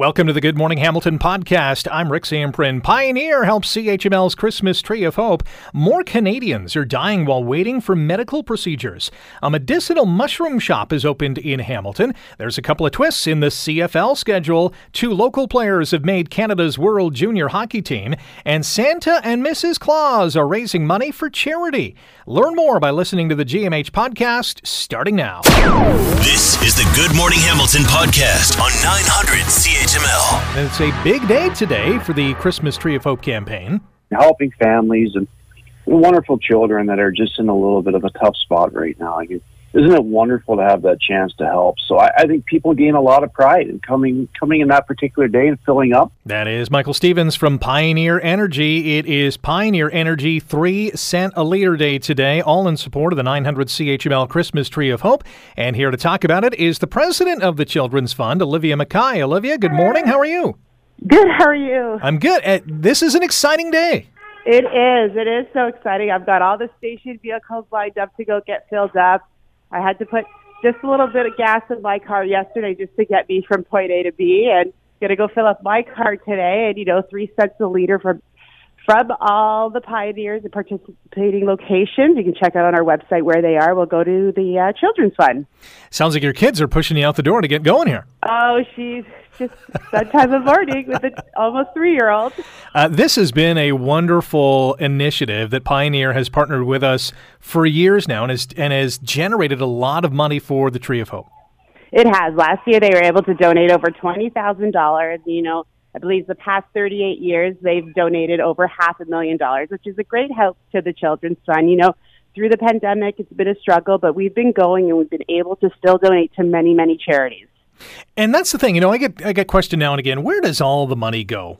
Welcome 0.00 0.28
to 0.28 0.32
the 0.32 0.40
Good 0.40 0.56
Morning 0.56 0.78
Hamilton 0.78 1.18
podcast. 1.18 1.86
I'm 1.92 2.10
Rick 2.10 2.22
Zamprogna. 2.22 2.82
Pioneer 2.82 3.44
helps 3.44 3.76
CHML's 3.76 4.34
Christmas 4.34 4.80
Tree 4.80 5.04
of 5.04 5.16
Hope. 5.16 5.42
More 5.74 6.02
Canadians 6.02 6.74
are 6.74 6.86
dying 6.86 7.26
while 7.26 7.44
waiting 7.44 7.82
for 7.82 7.94
medical 7.94 8.42
procedures. 8.42 9.10
A 9.42 9.50
medicinal 9.50 10.06
mushroom 10.06 10.58
shop 10.58 10.90
is 10.90 11.04
opened 11.04 11.36
in 11.36 11.60
Hamilton. 11.60 12.14
There's 12.38 12.56
a 12.56 12.62
couple 12.62 12.86
of 12.86 12.92
twists 12.92 13.26
in 13.26 13.40
the 13.40 13.48
CFL 13.48 14.16
schedule. 14.16 14.72
Two 14.94 15.10
local 15.10 15.46
players 15.46 15.90
have 15.90 16.02
made 16.02 16.30
Canada's 16.30 16.78
World 16.78 17.14
Junior 17.14 17.48
Hockey 17.48 17.82
Team. 17.82 18.14
And 18.46 18.64
Santa 18.64 19.20
and 19.22 19.44
Mrs. 19.44 19.78
Claus 19.78 20.34
are 20.34 20.48
raising 20.48 20.86
money 20.86 21.10
for 21.10 21.28
charity. 21.28 21.94
Learn 22.26 22.54
more 22.54 22.80
by 22.80 22.90
listening 22.90 23.28
to 23.28 23.34
the 23.34 23.44
GMH 23.44 23.90
podcast 23.90 24.66
starting 24.66 25.16
now. 25.16 25.42
This 26.22 26.56
is 26.62 26.74
the 26.74 26.90
Good 26.96 27.14
Morning 27.14 27.40
Hamilton 27.40 27.82
podcast 27.82 28.58
on 28.58 28.70
900 28.82 29.44
CHML. 29.44 29.89
And 30.54 30.68
it's 30.68 30.80
a 30.80 30.92
big 31.02 31.26
day 31.26 31.48
today 31.50 31.98
for 31.98 32.12
the 32.12 32.34
Christmas 32.34 32.76
Tree 32.76 32.94
of 32.94 33.02
Hope 33.02 33.22
campaign. 33.22 33.80
helping 34.12 34.52
families 34.52 35.10
and 35.16 35.26
wonderful 35.84 36.38
children 36.38 36.86
that 36.86 37.00
are 37.00 37.10
just 37.10 37.40
in 37.40 37.48
a 37.48 37.54
little 37.54 37.82
bit 37.82 37.94
of 37.94 38.04
a 38.04 38.10
tough 38.10 38.36
spot 38.36 38.72
right 38.72 38.98
now. 39.00 39.18
I 39.18 39.26
mean, 39.26 39.40
isn't 39.72 39.92
it 39.92 40.04
wonderful 40.04 40.56
to 40.56 40.62
have 40.62 40.82
that 40.82 41.00
chance 41.00 41.32
to 41.38 41.46
help? 41.46 41.76
So 41.86 41.98
I, 41.98 42.10
I 42.18 42.26
think 42.26 42.44
people 42.46 42.74
gain 42.74 42.94
a 42.94 43.00
lot 43.00 43.22
of 43.22 43.32
pride 43.32 43.68
in 43.68 43.78
coming 43.80 44.28
coming 44.38 44.60
in 44.60 44.68
that 44.68 44.86
particular 44.86 45.28
day 45.28 45.48
and 45.48 45.58
filling 45.64 45.92
up. 45.92 46.12
That 46.26 46.48
is 46.48 46.70
Michael 46.70 46.94
Stevens 46.94 47.36
from 47.36 47.58
Pioneer 47.58 48.20
Energy. 48.20 48.98
It 48.98 49.06
is 49.06 49.36
Pioneer 49.36 49.90
Energy 49.90 50.40
3 50.40 50.90
cent 50.92 51.34
a 51.36 51.44
liter 51.44 51.76
day 51.76 51.98
today, 51.98 52.40
all 52.40 52.66
in 52.66 52.76
support 52.76 53.12
of 53.12 53.16
the 53.16 53.22
900 53.22 53.68
CHML 53.68 54.28
Christmas 54.28 54.68
Tree 54.68 54.90
of 54.90 55.02
Hope. 55.02 55.24
And 55.56 55.76
here 55.76 55.90
to 55.90 55.96
talk 55.96 56.24
about 56.24 56.44
it 56.44 56.54
is 56.54 56.80
the 56.80 56.86
president 56.86 57.42
of 57.42 57.56
the 57.56 57.64
Children's 57.64 58.12
Fund, 58.12 58.42
Olivia 58.42 58.76
Mackay. 58.76 59.22
Olivia, 59.22 59.56
good 59.58 59.72
morning. 59.72 60.06
How 60.06 60.18
are 60.18 60.26
you? 60.26 60.56
Good. 61.06 61.28
How 61.38 61.46
are 61.46 61.54
you? 61.54 61.98
I'm 62.02 62.18
good. 62.18 62.44
Uh, 62.44 62.60
This 62.66 63.02
is 63.02 63.14
an 63.14 63.22
exciting 63.22 63.70
day. 63.70 64.08
It 64.44 64.64
is. 64.64 65.16
It 65.16 65.28
is 65.28 65.46
so 65.52 65.66
exciting. 65.66 66.10
I've 66.10 66.26
got 66.26 66.42
all 66.42 66.58
the 66.58 66.70
station 66.78 67.18
vehicles 67.22 67.66
lined 67.70 67.98
up 67.98 68.14
to 68.16 68.24
go 68.24 68.40
get 68.46 68.66
filled 68.68 68.96
up. 68.96 69.22
I 69.70 69.80
had 69.80 69.98
to 69.98 70.06
put 70.06 70.24
just 70.62 70.78
a 70.82 70.90
little 70.90 71.06
bit 71.06 71.26
of 71.26 71.36
gas 71.36 71.62
in 71.70 71.82
my 71.82 71.98
car 71.98 72.24
yesterday 72.24 72.74
just 72.74 72.94
to 72.96 73.04
get 73.04 73.28
me 73.28 73.44
from 73.46 73.64
point 73.64 73.90
A 73.90 74.02
to 74.04 74.12
B, 74.12 74.50
and 74.52 74.72
gonna 75.00 75.16
go 75.16 75.28
fill 75.28 75.46
up 75.46 75.62
my 75.62 75.82
car 75.82 76.16
today. 76.16 76.66
And 76.68 76.78
you 76.78 76.84
know, 76.84 77.02
three 77.08 77.30
cents 77.38 77.54
a 77.60 77.66
liter 77.66 77.98
from 77.98 78.22
from 78.86 79.10
all 79.20 79.70
the 79.70 79.80
pioneers 79.80 80.42
and 80.42 80.52
participating 80.52 81.46
locations. 81.46 82.16
You 82.16 82.24
can 82.24 82.34
check 82.34 82.56
out 82.56 82.64
on 82.64 82.74
our 82.74 82.82
website 82.82 83.22
where 83.22 83.42
they 83.42 83.56
are. 83.56 83.74
We'll 83.74 83.86
go 83.86 84.02
to 84.02 84.32
the 84.34 84.58
uh, 84.58 84.72
Children's 84.78 85.14
Fund. 85.16 85.46
Sounds 85.90 86.14
like 86.14 86.22
your 86.22 86.32
kids 86.32 86.60
are 86.60 86.68
pushing 86.68 86.96
you 86.96 87.06
out 87.06 87.16
the 87.16 87.22
door 87.22 87.40
to 87.40 87.48
get 87.48 87.62
going 87.62 87.88
here. 87.88 88.06
Oh, 88.28 88.62
she's 88.74 89.04
just 89.38 89.54
that 89.92 90.10
time 90.12 90.32
of 90.32 90.44
morning 90.44 90.86
with 90.88 91.04
an 91.04 91.14
almost 91.36 91.70
three 91.74 91.92
year 91.92 92.10
old. 92.10 92.32
Uh, 92.74 92.88
this 92.88 93.16
has 93.16 93.32
been 93.32 93.56
a 93.58 93.72
wonderful 93.72 94.74
initiative 94.74 95.50
that 95.50 95.64
Pioneer 95.64 96.12
has 96.12 96.28
partnered 96.28 96.64
with 96.64 96.82
us 96.82 97.12
for 97.38 97.66
years 97.66 98.08
now 98.08 98.24
and 98.24 98.30
has, 98.30 98.48
and 98.56 98.72
has 98.72 98.98
generated 98.98 99.60
a 99.60 99.66
lot 99.66 100.04
of 100.04 100.12
money 100.12 100.38
for 100.38 100.70
the 100.70 100.78
Tree 100.78 101.00
of 101.00 101.08
Hope. 101.10 101.26
It 101.92 102.06
has. 102.06 102.34
Last 102.34 102.60
year, 102.66 102.78
they 102.80 102.90
were 102.90 103.02
able 103.02 103.22
to 103.22 103.34
donate 103.34 103.72
over 103.72 103.90
twenty 103.90 104.30
thousand 104.30 104.72
dollars. 104.72 105.20
You 105.26 105.42
know, 105.42 105.64
I 105.94 105.98
believe 105.98 106.26
the 106.26 106.34
past 106.34 106.66
thirty-eight 106.72 107.18
years, 107.18 107.56
they've 107.60 107.92
donated 107.94 108.40
over 108.40 108.66
half 108.66 109.00
a 109.00 109.04
million 109.04 109.36
dollars, 109.36 109.68
which 109.70 109.86
is 109.86 109.98
a 109.98 110.04
great 110.04 110.32
help 110.32 110.56
to 110.72 110.80
the 110.80 110.92
Children's 110.92 111.38
Fund. 111.46 111.70
You 111.70 111.76
know, 111.76 111.94
through 112.34 112.48
the 112.48 112.58
pandemic, 112.58 113.16
it's 113.18 113.32
been 113.32 113.48
a 113.48 113.56
struggle, 113.56 113.98
but 113.98 114.14
we've 114.14 114.34
been 114.34 114.52
going 114.52 114.88
and 114.88 114.98
we've 114.98 115.10
been 115.10 115.24
able 115.28 115.56
to 115.56 115.70
still 115.78 115.98
donate 115.98 116.32
to 116.34 116.44
many, 116.44 116.74
many 116.74 116.96
charities. 116.96 117.48
And 118.16 118.34
that's 118.34 118.52
the 118.52 118.58
thing, 118.58 118.74
you 118.74 118.80
know, 118.80 118.90
I 118.90 118.98
get 118.98 119.24
I 119.24 119.32
get 119.32 119.48
questioned 119.48 119.80
now 119.80 119.92
and 119.92 120.00
again, 120.00 120.22
where 120.22 120.40
does 120.40 120.60
all 120.60 120.86
the 120.86 120.96
money 120.96 121.24
go? 121.24 121.58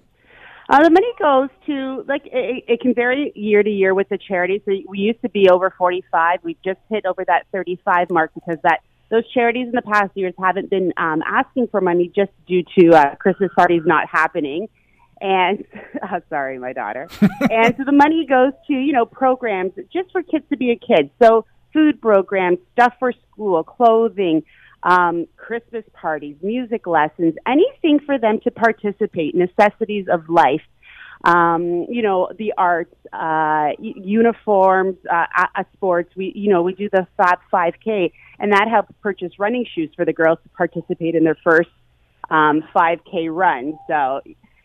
Uh, 0.68 0.84
the 0.84 0.90
money 0.90 1.12
goes 1.18 1.48
to 1.66 2.04
like 2.06 2.26
it, 2.26 2.64
it 2.68 2.80
can 2.80 2.94
vary 2.94 3.32
year 3.34 3.62
to 3.62 3.70
year 3.70 3.92
with 3.94 4.08
the 4.08 4.18
charities. 4.18 4.60
So 4.64 4.72
we 4.86 4.98
used 4.98 5.20
to 5.22 5.28
be 5.28 5.48
over 5.48 5.74
45. 5.76 6.40
We've 6.44 6.62
just 6.62 6.78
hit 6.88 7.06
over 7.06 7.24
that 7.24 7.46
35 7.52 8.10
mark 8.10 8.30
because 8.34 8.58
that 8.62 8.80
those 9.10 9.28
charities 9.32 9.66
in 9.66 9.72
the 9.72 9.82
past 9.82 10.10
years 10.14 10.34
haven't 10.38 10.70
been 10.70 10.92
um, 10.96 11.22
asking 11.26 11.68
for 11.68 11.80
money 11.80 12.10
just 12.14 12.30
due 12.46 12.62
to 12.78 12.90
uh, 12.96 13.14
Christmas 13.16 13.50
parties 13.56 13.82
not 13.84 14.08
happening. 14.08 14.68
And 15.20 15.64
uh, 16.02 16.20
sorry, 16.28 16.58
my 16.58 16.72
daughter. 16.72 17.08
and 17.50 17.74
so 17.76 17.84
the 17.84 17.92
money 17.92 18.26
goes 18.26 18.52
to 18.68 18.72
you 18.72 18.92
know 18.92 19.04
programs 19.04 19.72
just 19.92 20.10
for 20.12 20.22
kids 20.22 20.44
to 20.50 20.56
be 20.56 20.70
a 20.70 20.76
kid. 20.76 21.10
So 21.20 21.44
food 21.72 22.00
programs, 22.00 22.58
stuff 22.72 22.94
for 22.98 23.12
school, 23.30 23.62
clothing, 23.62 24.42
um, 24.82 25.26
Christmas 25.36 25.84
parties, 25.92 26.36
music 26.42 26.86
lessons, 26.86 27.34
anything 27.46 28.00
for 28.04 28.18
them 28.18 28.40
to 28.44 28.50
participate, 28.50 29.34
necessities 29.34 30.06
of 30.10 30.28
life. 30.28 30.62
Um, 31.24 31.86
you 31.88 32.02
know, 32.02 32.30
the 32.38 32.54
arts, 32.56 32.94
uh, 33.12 33.70
uniforms, 33.78 34.96
uh, 35.10 35.26
uh, 35.36 35.64
sports. 35.74 36.10
We, 36.16 36.32
you 36.34 36.50
know, 36.50 36.62
we 36.62 36.74
do 36.74 36.88
the 36.90 37.06
Fab 37.16 37.40
5K, 37.52 38.12
and 38.38 38.52
that 38.52 38.68
helps 38.68 38.92
purchase 39.02 39.38
running 39.38 39.66
shoes 39.74 39.90
for 39.94 40.04
the 40.04 40.14
girls 40.14 40.38
to 40.44 40.48
participate 40.50 41.14
in 41.14 41.24
their 41.24 41.36
first 41.44 41.68
um, 42.30 42.62
5K 42.74 43.28
run. 43.30 43.78
So, 43.86 44.22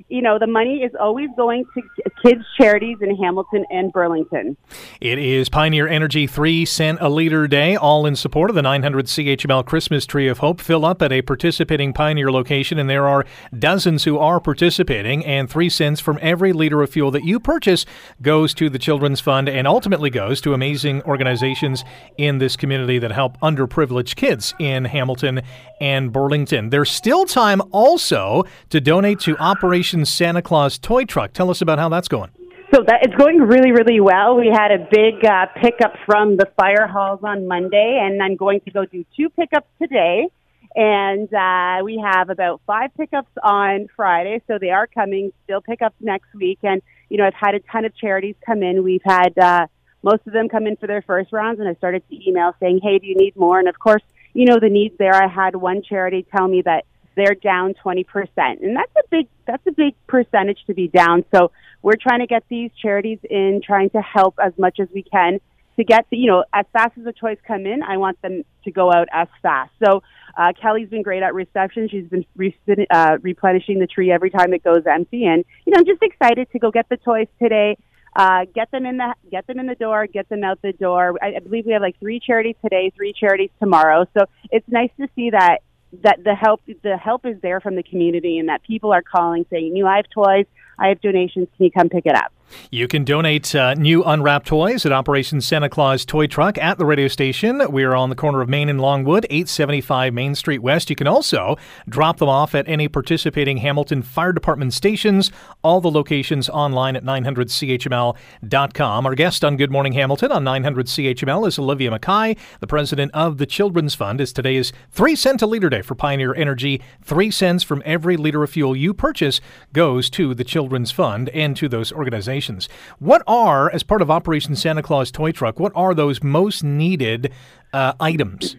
you 0.08 0.22
know, 0.22 0.38
the 0.38 0.48
money 0.48 0.84
is 0.84 0.92
always 1.00 1.30
going 1.36 1.66
to 1.74 1.82
kids' 2.24 2.46
charities 2.58 2.98
in 3.02 3.16
Hamilton 3.16 3.66
and 3.72 3.92
Burlington. 3.92 4.56
It 5.02 5.18
is 5.18 5.50
Pioneer 5.50 5.88
Energy 5.88 6.28
3 6.28 6.66
cent 6.66 7.00
a 7.02 7.10
liter 7.10 7.48
day, 7.48 7.76
all 7.76 8.06
in 8.06 8.16
support 8.16 8.50
of 8.52 8.56
the 8.56 8.62
900 8.62 9.08
CHML 9.08 9.66
Christmas 9.66 10.06
Tree 10.06 10.28
of 10.28 10.40
Hope. 10.40 10.62
Fill 10.62 10.86
up 10.86 11.02
at 11.02 11.12
a 11.12 11.22
participating 11.24 11.92
Pioneer 11.92 12.32
location, 12.32 12.78
and 12.78 12.90
there 12.90 13.08
are 13.08 13.26
dozens 13.58 14.04
who 14.04 14.20
are 14.20 14.40
participating, 14.40 15.26
and 15.26 15.50
3 15.50 15.70
cents 15.70 16.00
from 16.00 16.20
every 16.22 16.54
liter 16.54 16.84
of 16.84 16.92
fuel 16.92 17.10
that 17.12 17.24
you 17.24 17.40
purchase 17.40 17.86
goes 18.22 18.54
to 18.54 18.70
the 18.70 18.80
Children's 18.80 19.22
Fund 19.22 19.50
and 19.50 19.68
ultimately 19.68 20.10
goes 20.10 20.40
to 20.42 20.54
amazing 20.54 21.02
organizations 21.04 21.84
in 22.18 22.38
this 22.38 22.56
community 22.56 23.00
that 23.00 23.12
help 23.12 23.40
underprivileged 23.40 24.16
kids 24.16 24.54
in 24.60 24.86
Hamilton 24.86 25.42
and 25.82 26.12
Burlington. 26.12 26.70
There's 26.70 26.92
still 26.92 27.26
time 27.26 27.62
also 27.72 28.44
to 28.70 28.80
donate 28.80 29.20
to 29.22 29.36
Operation 29.38 29.95
Santa 30.04 30.42
Claus 30.42 30.78
Toy 30.78 31.06
Truck. 31.06 31.32
Tell 31.32 31.50
us 31.50 31.62
about 31.62 31.80
how 31.80 31.88
that's 31.88 32.08
going. 32.08 32.32
So 32.74 32.84
that 32.88 33.04
it's 33.04 33.16
going 33.16 33.38
really, 33.38 33.72
really 33.72 34.02
well. 34.02 34.36
We 34.36 34.48
had 34.48 34.72
a 34.72 34.80
big 34.92 35.24
uh, 35.24 35.46
pickup 35.62 35.94
from 36.06 36.36
the 36.36 36.48
fire 36.58 36.88
halls 36.88 37.20
on 37.24 37.48
Monday, 37.48 38.02
and 38.02 38.22
I'm 38.22 38.36
going 38.36 38.60
to 38.62 38.72
go 38.72 38.86
do 38.86 39.06
two 39.16 39.30
pickups 39.30 39.68
today. 39.82 40.28
And 40.76 41.34
uh, 41.34 41.86
we 41.86 42.04
have 42.04 42.30
about 42.30 42.62
five 42.68 42.90
pickups 42.98 43.32
on 43.42 43.88
Friday, 43.96 44.42
so 44.48 44.58
they 44.60 44.72
are 44.72 44.88
coming. 44.88 45.32
Still 45.46 45.62
pickups 45.62 45.96
next 46.02 46.34
week, 46.34 46.60
and 46.64 46.82
you 47.10 47.18
know 47.18 47.26
I've 47.26 47.34
had 47.34 47.56
a 47.56 47.60
ton 47.60 47.86
of 47.86 47.96
charities 47.96 48.36
come 48.46 48.62
in. 48.62 48.84
We've 48.84 49.06
had 49.06 49.38
uh, 49.38 49.68
most 50.04 50.28
of 50.28 50.34
them 50.34 50.50
come 50.50 50.68
in 50.68 50.76
for 50.76 50.88
their 50.88 51.02
first 51.02 51.32
rounds, 51.32 51.62
and 51.62 51.70
I 51.70 51.76
started 51.76 52.04
to 52.10 52.30
email 52.30 52.54
saying, 52.60 52.82
"Hey, 52.84 53.00
do 53.00 53.08
you 53.08 53.16
need 53.16 53.38
more?" 53.38 53.58
And 53.58 53.70
of 53.70 53.80
course, 53.80 54.04
you 54.34 54.46
know 54.46 54.60
the 54.60 54.70
needs 54.70 54.98
there. 54.98 55.16
I 55.16 55.28
had 55.28 55.56
one 55.56 55.82
charity 55.82 56.26
tell 56.36 56.48
me 56.48 56.62
that 56.64 56.84
they're 57.16 57.36
down 57.36 57.74
20%. 57.84 58.06
And 58.38 58.76
that's 58.76 58.92
a 58.98 59.08
big 59.10 59.28
that's 59.48 59.66
a 59.68 59.72
big 59.72 59.94
percentage 60.08 60.60
to 60.68 60.74
be 60.74 60.88
down. 60.88 61.24
So 61.34 61.52
we're 61.82 61.98
trying 62.02 62.20
to 62.20 62.28
get 62.28 62.44
these 62.50 62.72
charities 62.82 63.20
in 63.30 63.62
trying 63.66 63.92
to 63.92 64.02
help 64.02 64.36
as 64.44 64.54
much 64.58 64.80
as 64.80 64.88
we 64.94 65.04
can 65.04 65.40
to 65.78 65.84
get 65.84 66.06
the, 66.10 66.18
you 66.18 66.28
know, 66.28 66.44
as 66.54 66.66
fast 66.74 66.98
as 66.98 67.04
the 67.04 67.14
toys 67.14 67.38
come 67.46 67.66
in, 67.66 67.84
I 67.84 67.98
want 67.98 68.22
them 68.22 68.44
to 68.64 68.72
go 68.72 68.92
out 68.92 69.08
as 69.12 69.28
fast. 69.42 69.72
So 69.84 70.02
uh, 70.38 70.54
Kelly's 70.60 70.90
been 70.90 71.02
great 71.02 71.24
at 71.24 71.34
reception. 71.34 71.90
She's 71.90 72.08
been 72.08 72.26
re- 72.36 72.56
uh, 72.90 73.18
replenishing 73.22 73.80
the 73.80 73.88
tree 73.88 74.12
every 74.12 74.30
time 74.30 74.54
it 74.54 74.64
goes 74.64 74.84
empty, 74.90 75.26
and 75.26 75.44
you 75.66 75.72
know, 75.72 75.80
I'm 75.80 75.86
just 75.86 76.02
excited 76.02 76.50
to 76.52 76.60
go 76.60 76.72
get 76.72 76.88
the 76.90 76.98
toys 76.98 77.28
today. 77.42 77.78
Uh, 78.16 78.46
get 78.54 78.72
them 78.72 78.86
in 78.86 78.96
the 78.96 79.14
get 79.30 79.46
them 79.46 79.60
in 79.60 79.66
the 79.66 79.76
door, 79.76 80.08
get 80.08 80.30
them 80.30 80.44
out 80.44 80.62
the 80.62 80.72
door. 80.72 81.18
I, 81.22 81.36
I 81.36 81.40
believe 81.40 81.66
we 81.66 81.74
have 81.74 81.82
like 81.82 82.00
three 82.00 82.22
charities 82.26 82.56
today, 82.62 82.92
three 82.96 83.14
charities 83.14 83.50
tomorrow. 83.60 84.06
So 84.18 84.26
it's 84.52 84.68
nice 84.70 84.92
to 85.02 85.08
see 85.16 85.32
that 85.32 85.60
that 86.04 86.24
the 86.24 86.36
help 86.36 86.62
the 86.84 86.98
help 86.98 87.26
is 87.26 87.40
there 87.42 87.60
from 87.60 87.76
the 87.76 87.84
community 87.84 88.38
and 88.38 88.50
that 88.50 88.64
people 88.64 88.92
are 88.94 89.02
calling 89.02 89.46
saying, 89.50 89.76
"You, 89.76 89.84
know, 89.84 89.90
I 89.90 89.98
have 89.98 90.10
toys, 90.10 90.46
I 90.80 90.90
have 90.90 91.02
donations. 91.02 91.48
Can 91.58 91.66
you 91.66 91.72
come 91.72 91.90
pick 91.90 92.06
it 92.06 92.16
up?" 92.16 92.32
You 92.72 92.88
can 92.88 93.04
donate 93.04 93.54
uh, 93.56 93.74
new 93.74 94.04
unwrapped 94.04 94.48
toys 94.48 94.86
at 94.86 94.92
Operation 94.92 95.42
Santa 95.42 95.70
Claus 95.70 96.06
Toy 96.06 96.28
Truck 96.28 96.58
at 96.58 96.78
the 96.78 96.86
radio 96.86 97.08
station. 97.08 97.62
We 97.72 97.84
are 97.84 97.96
on 97.96 98.10
the 98.10 98.16
corner 98.16 98.42
of 98.42 98.50
Main 98.50 98.70
and 98.70 98.82
Longwood, 98.82 99.26
875 99.30 100.14
Main 100.14 100.36
Street 100.36 100.60
West. 100.60 100.90
You 100.90 100.96
can 100.96 101.08
also 101.08 101.58
drop 101.90 102.18
them 102.18 102.30
off 102.30 102.56
at 102.56 102.68
any 102.68 102.88
participating 102.88 103.58
Hamilton 103.58 104.04
Fire 104.04 104.34
Department 104.34 104.74
stations. 104.74 105.32
All 105.64 105.82
the 105.82 105.92
locations 105.92 106.50
online 106.50 106.96
at 106.96 107.04
900CHML.com. 107.04 109.06
Our 109.06 109.16
guest 109.16 109.44
on 109.44 109.58
Good 109.58 109.72
Morning 109.72 109.94
Hamilton 109.94 110.32
on 110.32 110.44
900CHML 110.44 111.48
is 111.48 111.60
Olivia 111.60 111.92
Mackay, 111.92 112.36
the 112.60 112.68
president 112.68 113.12
of 113.14 113.38
the 113.38 113.46
Children's 113.46 113.96
Fund. 113.96 114.22
As 114.22 114.34
today 114.34 114.56
is 114.56 114.72
3 114.92 115.16
cent 115.16 115.42
a 115.42 115.48
liter 115.48 115.70
day 115.70 115.82
for 115.82 115.96
Pioneer 115.96 116.36
Energy. 116.36 116.82
3 117.04 117.32
cents 117.32 117.64
from 117.64 117.82
every 117.86 118.18
liter 118.18 118.44
of 118.44 118.50
fuel 118.50 118.76
you 118.76 118.94
purchase 118.94 119.40
goes 119.74 120.10
to 120.12 120.34
the 120.34 120.44
Children's 120.44 120.65
Fund 120.92 121.30
and 121.30 121.56
to 121.58 121.68
those 121.68 121.92
organizations. 121.92 122.70
What 123.00 123.24
are, 123.28 123.72
as 123.72 123.84
part 123.84 124.02
of 124.02 124.10
Operation 124.10 124.56
Santa 124.56 124.82
Claus 124.82 125.12
Toy 125.12 125.32
Truck, 125.32 125.60
what 125.60 125.72
are 125.76 125.94
those 125.94 126.24
most 126.24 126.64
needed 126.64 127.32
uh, 127.74 127.94
items? 128.00 128.56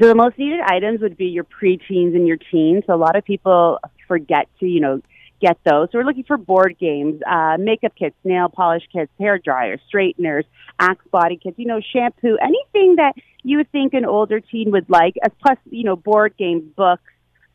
So 0.00 0.06
the 0.08 0.14
most 0.14 0.38
needed 0.38 0.60
items 0.60 1.00
would 1.00 1.16
be 1.16 1.26
your 1.26 1.44
preteens 1.44 2.14
and 2.16 2.26
your 2.26 2.38
teens. 2.38 2.84
So 2.86 2.94
a 2.94 2.96
lot 2.96 3.16
of 3.16 3.24
people 3.24 3.78
forget 4.08 4.48
to, 4.60 4.66
you 4.66 4.80
know, 4.80 5.02
get 5.40 5.58
those. 5.64 5.88
So 5.90 5.98
we're 5.98 6.04
looking 6.04 6.24
for 6.24 6.36
board 6.36 6.76
games, 6.78 7.20
uh, 7.28 7.56
makeup 7.58 7.92
kits, 7.98 8.14
nail 8.24 8.48
polish 8.48 8.84
kits, 8.92 9.10
hair 9.18 9.38
dryers, 9.38 9.80
straighteners, 9.88 10.44
Axe 10.78 11.04
body 11.10 11.36
kits, 11.36 11.58
you 11.58 11.66
know, 11.66 11.80
shampoo, 11.80 12.38
anything 12.40 12.96
that 12.96 13.12
you 13.42 13.58
would 13.58 13.70
think 13.70 13.92
an 13.92 14.04
older 14.04 14.40
teen 14.40 14.70
would 14.70 14.88
like, 14.88 15.14
as 15.22 15.32
plus, 15.40 15.58
you 15.70 15.84
know, 15.84 15.96
board 15.96 16.34
games, 16.38 16.62
books, 16.76 17.02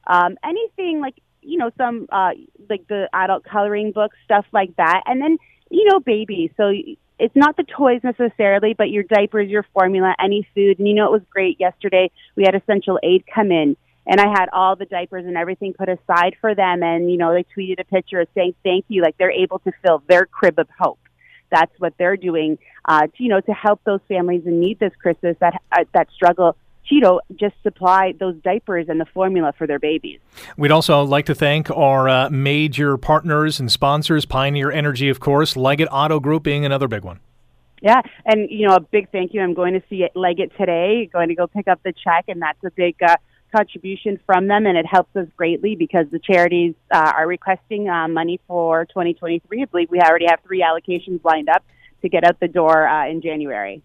um, 0.06 0.38
anything 0.44 1.00
like, 1.00 1.16
you 1.48 1.58
know, 1.58 1.72
some, 1.78 2.08
uh, 2.12 2.32
like 2.70 2.88
the 2.88 3.10
adult 3.14 3.44
coloring 3.44 3.92
books, 3.92 4.16
stuff 4.26 4.46
like 4.52 4.76
that. 4.76 5.04
And 5.06 5.22
then, 5.22 5.38
you 5.70 5.86
know, 5.86 6.00
babies. 6.00 6.52
So 6.58 6.72
it's 7.20 7.36
not 7.36 7.58
the 7.58 7.64
toys 7.64 8.02
necessarily, 8.04 8.74
but 8.74 8.90
your 8.90 9.04
diapers, 9.04 9.50
your 9.50 9.66
formula, 9.74 10.14
any 10.24 10.48
food. 10.54 10.78
And 10.80 10.88
you 10.88 10.94
know, 10.94 11.06
it 11.06 11.12
was 11.12 11.22
great 11.30 11.60
yesterday. 11.60 12.12
We 12.36 12.44
had 12.44 12.56
Essential 12.56 13.00
Aid 13.02 13.24
come 13.34 13.52
in 13.52 13.76
and 14.06 14.22
I 14.22 14.28
had 14.28 14.50
all 14.54 14.76
the 14.76 14.86
diapers 14.86 15.26
and 15.26 15.38
everything 15.38 15.74
put 15.74 15.90
aside 15.90 16.36
for 16.40 16.54
them. 16.54 16.84
And, 16.84 17.10
you 17.10 17.18
know, 17.18 17.34
they 17.34 17.46
tweeted 17.56 17.80
a 17.80 17.86
picture 17.86 18.26
saying 18.36 18.56
thank 18.64 18.86
you. 18.88 19.02
Like 19.02 19.18
they're 19.18 19.32
able 19.32 19.60
to 19.60 19.72
fill 19.84 20.04
their 20.08 20.26
crib 20.26 20.60
of 20.60 20.68
hope. 20.80 21.00
That's 21.50 21.72
what 21.80 21.94
they're 21.98 22.18
doing, 22.18 22.58
uh, 22.86 23.08
to, 23.08 23.24
you 23.24 23.30
know, 23.30 23.40
to 23.40 23.54
help 23.54 23.82
those 23.86 24.02
families 24.08 24.44
in 24.46 24.60
need 24.60 24.80
this 24.80 24.92
Christmas 25.02 25.38
that, 25.40 25.62
uh, 25.72 25.86
that 25.94 26.10
struggle 26.14 26.58
Cheeto 26.90 27.20
just 27.36 27.56
supply 27.64 28.14
those 28.20 28.36
diapers 28.44 28.88
and 28.90 29.00
the 29.00 29.06
formula 29.06 29.54
for 29.58 29.68
their 29.68 29.80
babies. 29.80 30.20
We'd 30.58 30.72
also 30.72 31.04
like 31.04 31.26
to 31.26 31.36
thank 31.36 31.70
our 31.70 32.08
uh, 32.08 32.30
major 32.30 32.98
partners 32.98 33.60
and 33.60 33.72
sponsors, 33.72 34.26
Pioneer 34.26 34.72
Energy, 34.72 35.10
of 35.10 35.20
course, 35.20 35.56
Leggett 35.56 35.90
Auto 35.92 36.20
Group 36.20 36.44
being 36.44 36.66
another 36.66 36.88
big 36.88 37.04
one. 37.04 37.20
Yeah, 37.82 38.02
and 38.26 38.50
you 38.50 38.68
know 38.68 38.76
a 38.76 38.80
big 38.80 39.12
thank 39.12 39.34
you. 39.34 39.42
I'm 39.42 39.54
going 39.54 39.74
to 39.74 39.84
see 39.90 40.08
Leggett 40.16 40.52
today. 40.58 41.08
Going 41.12 41.30
to 41.30 41.36
go 41.36 41.46
pick 41.46 41.68
up 41.68 41.80
the 41.84 41.94
check, 41.94 42.26
and 42.28 42.42
that's 42.42 42.64
a 42.64 42.72
big 42.72 42.96
uh, 43.04 43.18
contribution 43.56 44.20
from 44.26 44.48
them, 44.48 44.66
and 44.66 44.78
it 44.78 44.86
helps 44.86 45.16
us 45.16 45.28
greatly 45.38 45.76
because 45.76 46.08
the 46.12 46.20
charities 46.20 46.74
uh, 46.92 47.14
are 47.16 47.28
requesting 47.28 47.88
uh, 47.88 48.08
money 48.08 48.40
for 48.48 48.86
2023. 48.86 49.62
I 49.62 49.66
believe 49.66 49.92
we 49.92 50.00
already 50.00 50.26
have 50.28 50.40
three 50.46 50.62
allocations 50.62 51.24
lined 51.24 51.50
up 51.50 51.64
to 52.02 52.10
get 52.10 52.24
out 52.24 52.40
the 52.40 52.48
door 52.48 52.88
uh, 52.88 53.08
in 53.08 53.22
January. 53.22 53.82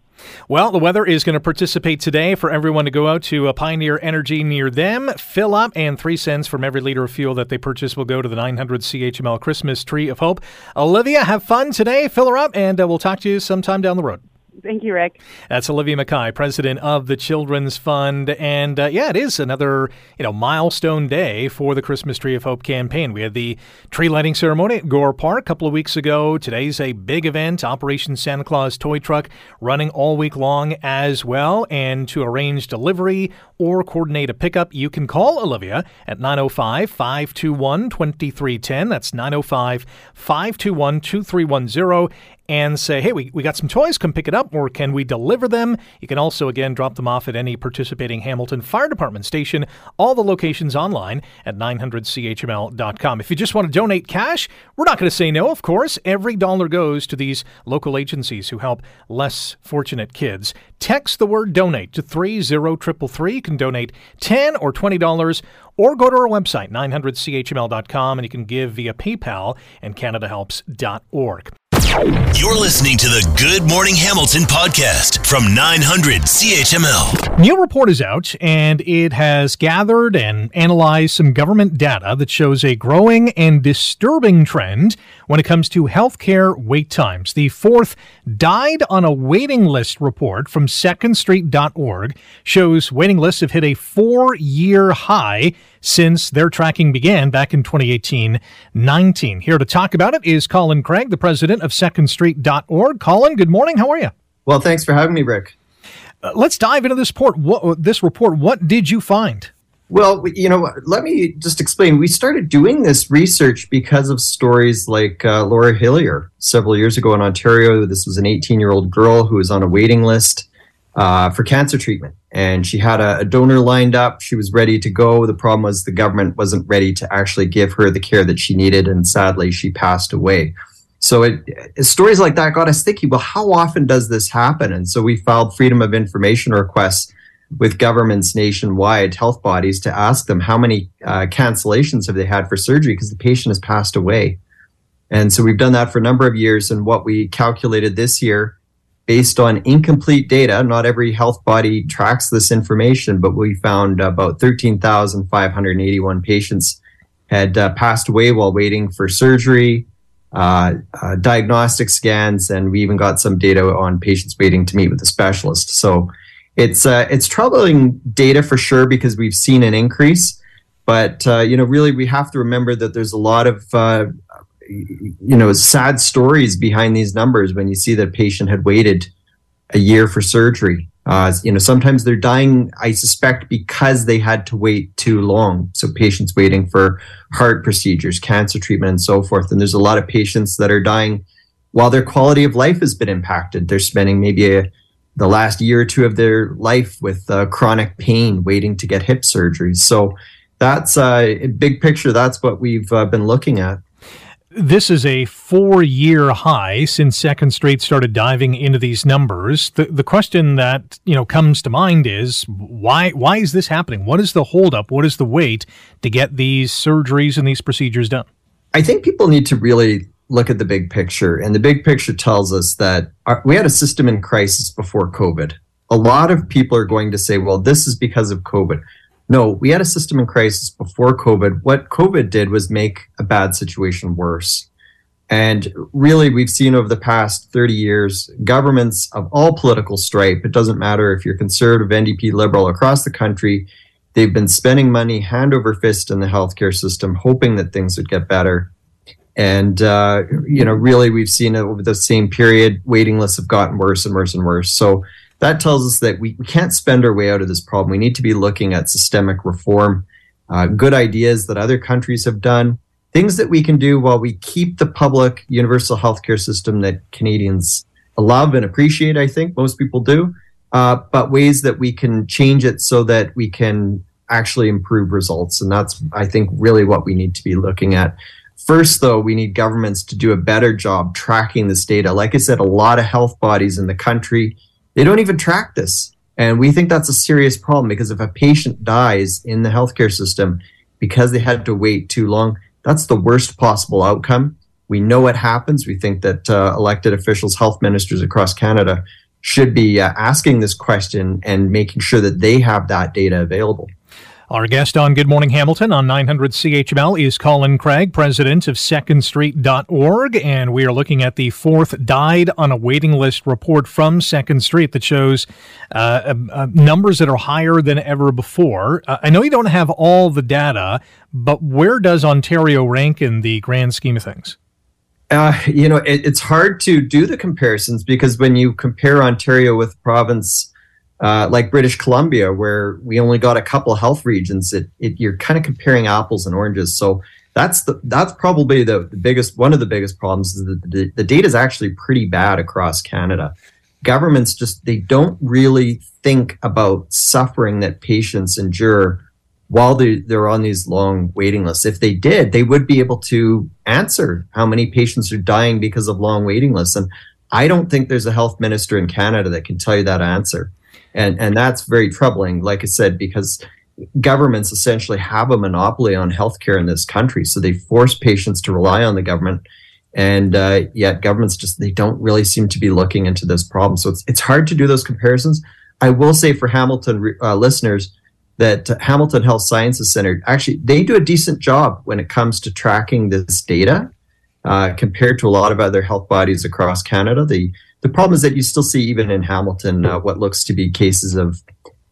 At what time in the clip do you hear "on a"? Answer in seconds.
88.89-89.11, 119.51-119.67, 312.55-312.77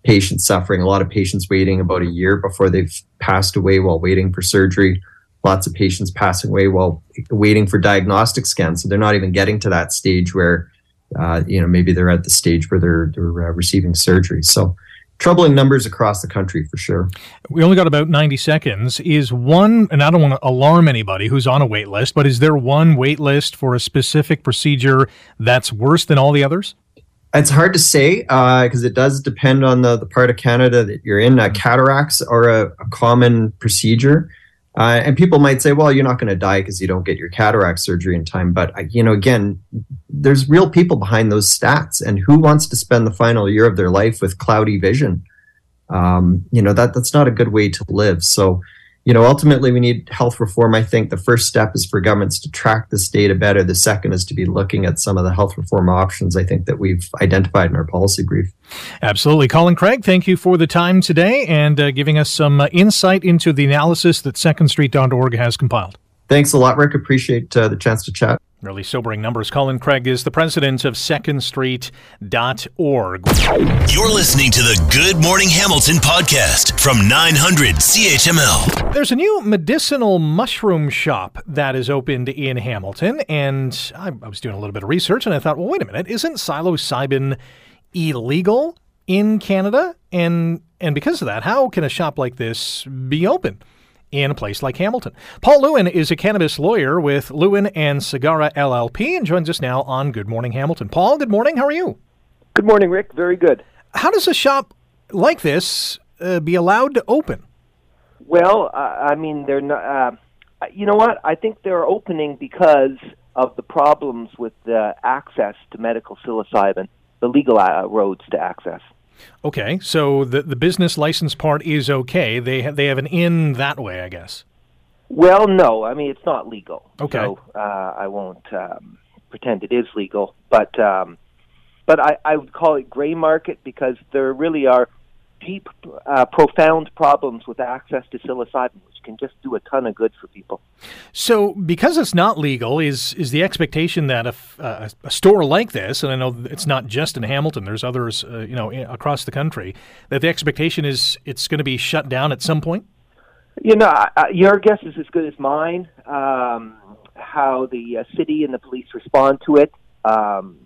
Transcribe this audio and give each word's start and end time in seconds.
patients 0.04 0.46
suffering. 0.46 0.82
A 0.82 0.88
lot 0.88 1.02
of 1.02 1.10
patients 1.10 1.48
waiting 1.50 1.82
about 1.82 2.02
a 2.02 2.06
year 2.06 2.38
before 2.38 2.70
they've 2.70 2.94
passed 3.20 3.58
away 3.58 3.80
while 3.80 4.00
waiting 4.00 4.32
for 4.32 4.42
surgery. 4.42 5.04
Lots 5.44 5.68
of 5.68 5.74
patients 5.74 6.10
passing 6.10 6.50
away 6.50 6.70
while 6.70 7.04
waiting 7.30 7.68
for 7.68 7.78
diagnostic 7.78 8.46
scans. 8.46 8.82
So 8.82 8.88
they're 8.88 8.98
not 8.98 9.16
even 9.16 9.34
getting 9.34 9.60
to 9.60 9.70
that 9.70 9.92
stage 9.92 10.34
where, 10.34 10.72
uh, 11.20 11.44
you 11.46 11.60
know, 11.60 11.68
maybe 11.68 11.92
they're 11.92 12.10
at 12.10 12.24
the 12.24 12.30
stage 12.30 12.72
where 12.72 12.80
they're, 12.80 13.12
they're 13.14 13.50
uh, 13.50 13.52
receiving 13.52 13.94
surgery. 13.94 14.44
So 14.44 14.76
troubling 15.22 15.54
numbers 15.54 15.86
across 15.86 16.22
the 16.24 16.28
country 16.28 16.66
for 16.66 16.78
sure. 16.78 17.08
We 17.50 17.64
only 17.64 17.76
got 17.76 17.86
about 17.86 18.10
90 18.10 18.36
seconds. 18.38 19.00
Is 19.02 19.32
one, 19.32 19.88
and 19.92 20.02
I 20.02 20.10
don't 20.10 20.22
want 20.22 20.34
to 20.34 20.40
alarm 20.46 20.88
anybody 20.88 21.28
who's 21.28 21.46
on 21.46 21.62
a 21.62 21.66
wait 21.66 21.88
list, 21.88 22.16
but 22.16 22.26
is 22.26 22.40
there 22.40 22.56
one 22.56 22.96
wait 22.96 23.20
list 23.20 23.56
for 23.56 23.76
a 23.76 23.80
specific 23.80 24.44
procedure 24.44 25.08
that's 25.40 25.72
worse 25.72 26.06
than 26.06 26.18
all 26.18 26.32
the 26.32 26.44
others? 26.44 26.74
It's 27.34 27.52
hard 27.52 27.72
to 27.74 27.80
say 27.80 28.24
because 28.24 28.84
uh, 28.84 28.88
it 28.88 28.94
does 28.94 29.22
depend 29.22 29.64
on 29.64 29.84
the, 29.84 29.96
the 29.96 30.08
part 30.08 30.30
of 30.30 30.36
Canada 30.36 30.84
that 30.84 31.06
you're 31.06 31.20
in. 31.20 31.40
Uh, 31.40 31.50
cataracts 31.54 32.22
are 32.22 32.50
a, 32.50 32.66
a 32.66 32.90
common 32.90 33.52
procedure. 33.54 34.30
Uh, 34.78 35.02
and 35.04 35.18
people 35.18 35.40
might 35.40 35.62
say, 35.62 35.74
well, 35.74 35.92
you're 35.92 36.04
not 36.04 36.18
going 36.18 36.30
to 36.30 36.36
die 36.36 36.62
because 36.62 36.80
you 36.80 36.88
don't 36.88 37.06
get 37.06 37.18
your 37.18 37.30
cataract 37.30 37.80
surgery 37.80 38.16
in 38.16 38.24
time. 38.24 38.54
But, 38.54 38.78
uh, 38.78 38.84
you 38.90 39.04
know, 39.04 39.12
again, 39.12 39.62
there's 40.10 40.48
real 40.48 40.70
people 40.70 40.96
behind 40.96 41.32
those 41.32 41.50
stats. 41.50 42.02
And 42.02 42.20
who 42.20 42.40
wants 42.40 42.68
to 42.68 42.78
spend 42.78 43.06
the 43.06 43.12
final 43.12 43.50
year 43.50 43.66
of 43.66 43.76
their 43.76 43.90
life 43.90 44.22
with 44.22 44.38
cloudy 44.38 44.80
vision? 44.80 45.24
Um, 45.90 46.46
you 46.52 46.62
know, 46.62 46.72
that 46.72 46.94
that's 46.94 47.14
not 47.14 47.28
a 47.28 47.32
good 47.32 47.50
way 47.50 47.68
to 47.70 47.86
live. 47.90 48.24
So, 48.24 48.62
you 49.04 49.14
know, 49.14 49.26
ultimately 49.26 49.72
we 49.72 49.80
need 49.80 50.08
health 50.12 50.40
reform. 50.40 50.76
I 50.76 50.84
think 50.84 51.10
the 51.10 51.18
first 51.18 51.48
step 51.48 51.72
is 51.74 51.86
for 51.86 52.00
governments 52.00 52.40
to 52.42 52.52
track 52.52 52.90
this 52.90 53.10
data 53.10 53.34
better. 53.34 53.64
The 53.64 53.74
second 53.74 54.14
is 54.14 54.24
to 54.26 54.34
be 54.34 54.46
looking 54.46 54.86
at 54.86 55.00
some 55.00 55.18
of 55.18 55.24
the 55.24 55.34
health 55.34 55.58
reform 55.58 55.90
options 55.90 56.38
I 56.38 56.44
think 56.44 56.66
that 56.68 56.78
we've 56.78 57.10
identified 57.22 57.72
in 57.72 57.76
our 57.76 57.86
policy 57.86 58.24
brief. 58.24 58.52
Absolutely. 59.02 59.48
Colin 59.48 59.76
Craig, 59.76 60.06
thank 60.06 60.28
you 60.28 60.38
for 60.38 60.56
the 60.58 60.68
time 60.68 61.02
today 61.02 61.46
and 61.48 61.80
uh, 61.80 61.92
giving 61.92 62.18
us 62.18 62.30
some 62.30 62.62
uh, 62.62 62.68
insight 62.72 63.24
into 63.24 63.52
the 63.52 63.66
analysis 63.66 64.22
that 64.22 64.36
secondstreet.org 64.36 65.36
has 65.36 65.58
compiled. 65.58 65.98
Thanks 66.30 66.54
a 66.54 66.58
lot, 66.58 66.78
Rick. 66.78 66.94
Appreciate 66.94 67.58
uh, 67.58 67.68
the 67.68 67.76
chance 67.76 68.06
to 68.06 68.12
chat. 68.12 68.42
Really 68.62 68.84
sobering 68.84 69.24
numbers. 69.24 69.50
Colin 69.50 69.80
Craig 69.80 70.06
is 70.06 70.24
the 70.24 70.30
president 70.30 70.86
of 70.86 70.94
secondstreet.org. 70.94 73.22
You're 73.92 74.14
listening 74.14 74.52
to 74.52 74.62
the 74.62 74.90
Good 74.94 75.20
Morning 75.20 75.50
Hamilton 75.50 75.96
podcast 75.96 76.80
from 76.80 77.08
900 77.08 77.78
CHML. 77.78 78.94
There's 78.94 79.12
a 79.12 79.16
new 79.16 79.42
medicinal 79.42 80.20
mushroom 80.20 80.92
shop 80.92 81.40
that 81.48 81.76
is 81.76 81.90
opened 81.90 82.30
in 82.30 82.58
Hamilton, 82.58 83.22
and 83.22 83.92
I, 83.96 84.12
I 84.22 84.28
was 84.28 84.40
doing 84.40 84.54
a 84.54 84.60
little 84.60 84.74
bit 84.74 84.84
of 84.84 84.90
research 84.90 85.26
and 85.26 85.34
I 85.34 85.40
thought, 85.40 85.58
well, 85.58 85.68
wait 85.68 85.82
a 85.82 85.86
minute, 85.86 86.08
isn't 86.08 86.36
psilocybin 86.36 87.40
illegal 87.96 88.78
in 89.08 89.40
Canada? 89.40 89.96
And 90.12 90.62
and 90.80 90.94
because 90.94 91.24
of 91.24 91.26
that, 91.26 91.42
how 91.42 91.68
can 91.70 91.84
a 91.84 91.90
shop 91.90 92.20
like 92.20 92.36
this 92.36 92.84
be 92.84 93.26
open? 93.26 93.64
In 94.12 94.30
a 94.30 94.36
place 94.36 94.62
like 94.62 94.76
Hamilton. 94.76 95.14
Paul 95.40 95.62
Lewin 95.62 95.88
is 95.88 96.12
a 96.12 96.18
cannabis 96.18 96.60
lawyer 96.60 97.00
with 97.00 97.32
Lewin 97.32 97.68
and 97.68 98.02
Sagara 98.02 98.54
LLP 98.56 99.16
and 99.16 99.26
joins 99.26 99.50
us 99.50 99.62
now 99.62 99.84
on 99.84 100.12
Good 100.12 100.28
Morning 100.28 100.52
Hamilton. 100.52 100.90
Paul, 100.90 101.18
good 101.18 101.30
morning. 101.30 101.56
How 101.56 101.64
are 101.64 101.72
you? 101.72 101.98
Good 102.54 102.66
morning, 102.66 102.90
Rick. 102.90 103.14
Very 103.14 103.38
good. 103.38 103.64
How 103.94 104.12
does 104.12 104.28
a 104.28 104.34
shop 104.34 104.74
like 105.12 105.40
this 105.40 105.98
uh, 106.20 106.42
be 106.42 106.56
allowed 106.56 106.94
to 106.96 107.06
open? 107.08 107.44
Well, 108.28 108.70
uh, 108.74 108.78
I 108.78 109.16
mean, 109.16 109.46
they're 109.46 109.62
not. 109.62 109.82
Uh, 109.82 110.66
you 110.74 110.86
know 110.86 110.96
what? 110.96 111.20
I 111.24 111.36
think 111.36 111.62
they're 111.64 111.86
opening 111.86 112.36
because 112.38 112.98
of 113.38 113.56
the 113.56 113.64
problems 113.64 114.30
with 114.38 114.52
the 114.66 114.94
access 115.06 115.56
to 115.72 115.78
medical 115.78 116.18
psilocybin, 116.26 116.90
the 117.22 117.30
legal 117.30 117.58
uh, 117.58 117.86
roads 117.86 118.22
to 118.32 118.38
access. 118.38 118.82
Okay, 119.44 119.80
so 119.80 120.24
the 120.24 120.42
the 120.42 120.56
business 120.56 120.98
license 120.98 121.36
part 121.36 121.64
is 121.64 121.90
okay. 121.90 122.40
They 122.40 122.62
ha- 122.64 122.72
they 122.72 122.86
have 122.86 122.98
an 122.98 123.08
in 123.08 123.54
that 123.54 123.80
way, 123.80 124.02
I 124.02 124.10
guess. 124.10 124.44
Well, 125.10 125.48
no, 125.48 125.84
I 125.84 125.94
mean 125.94 126.12
it's 126.12 126.26
not 126.26 126.48
legal. 126.48 126.90
Okay, 127.00 127.20
so 127.20 127.40
uh, 127.56 127.96
I 127.98 128.08
won't 128.08 128.46
um, 128.54 128.98
pretend 129.30 129.64
it 129.64 129.72
is 129.72 129.86
legal, 129.96 130.36
but 130.50 130.80
um, 130.80 131.18
but 131.86 132.00
I, 132.00 132.18
I 132.24 132.38
would 132.38 132.54
call 132.54 132.76
it 132.76 132.90
gray 132.90 133.16
market 133.16 133.60
because 133.64 133.96
there 134.14 134.32
really 134.34 134.68
are 134.68 134.88
deep, 135.46 135.68
uh, 136.06 136.26
profound 136.26 136.90
problems 136.96 137.48
with 137.48 137.60
access 137.60 138.04
to 138.12 138.20
psilocybin, 138.20 138.80
which 138.86 139.04
can 139.04 139.18
just 139.18 139.34
do 139.42 139.56
a 139.56 139.60
ton 139.62 139.86
of 139.88 139.96
good 139.96 140.12
for 140.20 140.28
people. 140.28 140.62
So, 141.12 141.54
because 141.54 141.98
it's 141.98 142.14
not 142.14 142.38
legal, 142.38 142.80
is 142.80 143.14
is 143.14 143.32
the 143.32 143.44
expectation 143.44 144.08
that 144.08 144.28
if 144.28 144.60
uh, 144.60 144.90
a 145.04 145.12
store 145.12 145.44
like 145.44 145.72
this, 145.72 146.04
and 146.04 146.12
I 146.12 146.16
know 146.16 146.36
it's 146.46 146.68
not 146.68 146.88
just 146.88 147.18
in 147.18 147.24
Hamilton, 147.24 147.66
there's 147.66 147.84
others, 147.84 148.24
uh, 148.24 148.40
you 148.40 148.56
know, 148.56 148.72
across 148.72 149.26
the 149.26 149.32
country, 149.32 149.76
that 150.10 150.22
the 150.22 150.30
expectation 150.30 150.86
is 150.86 151.18
it's 151.26 151.48
going 151.48 151.60
to 151.60 151.64
be 151.64 151.78
shut 151.78 152.10
down 152.10 152.32
at 152.32 152.42
some 152.42 152.62
point? 152.62 152.86
You 153.62 153.76
know, 153.76 153.88
uh, 153.88 154.26
your 154.34 154.60
guess 154.60 154.80
is 154.84 154.96
as 154.98 155.06
good 155.12 155.26
as 155.26 155.38
mine. 155.38 155.90
Um, 156.06 156.78
how 157.22 157.68
the 157.72 157.98
uh, 157.98 158.04
city 158.18 158.44
and 158.44 158.54
the 158.54 158.60
police 158.60 158.88
respond 158.94 159.42
to 159.46 159.58
it. 159.58 159.72
Um, 160.04 160.58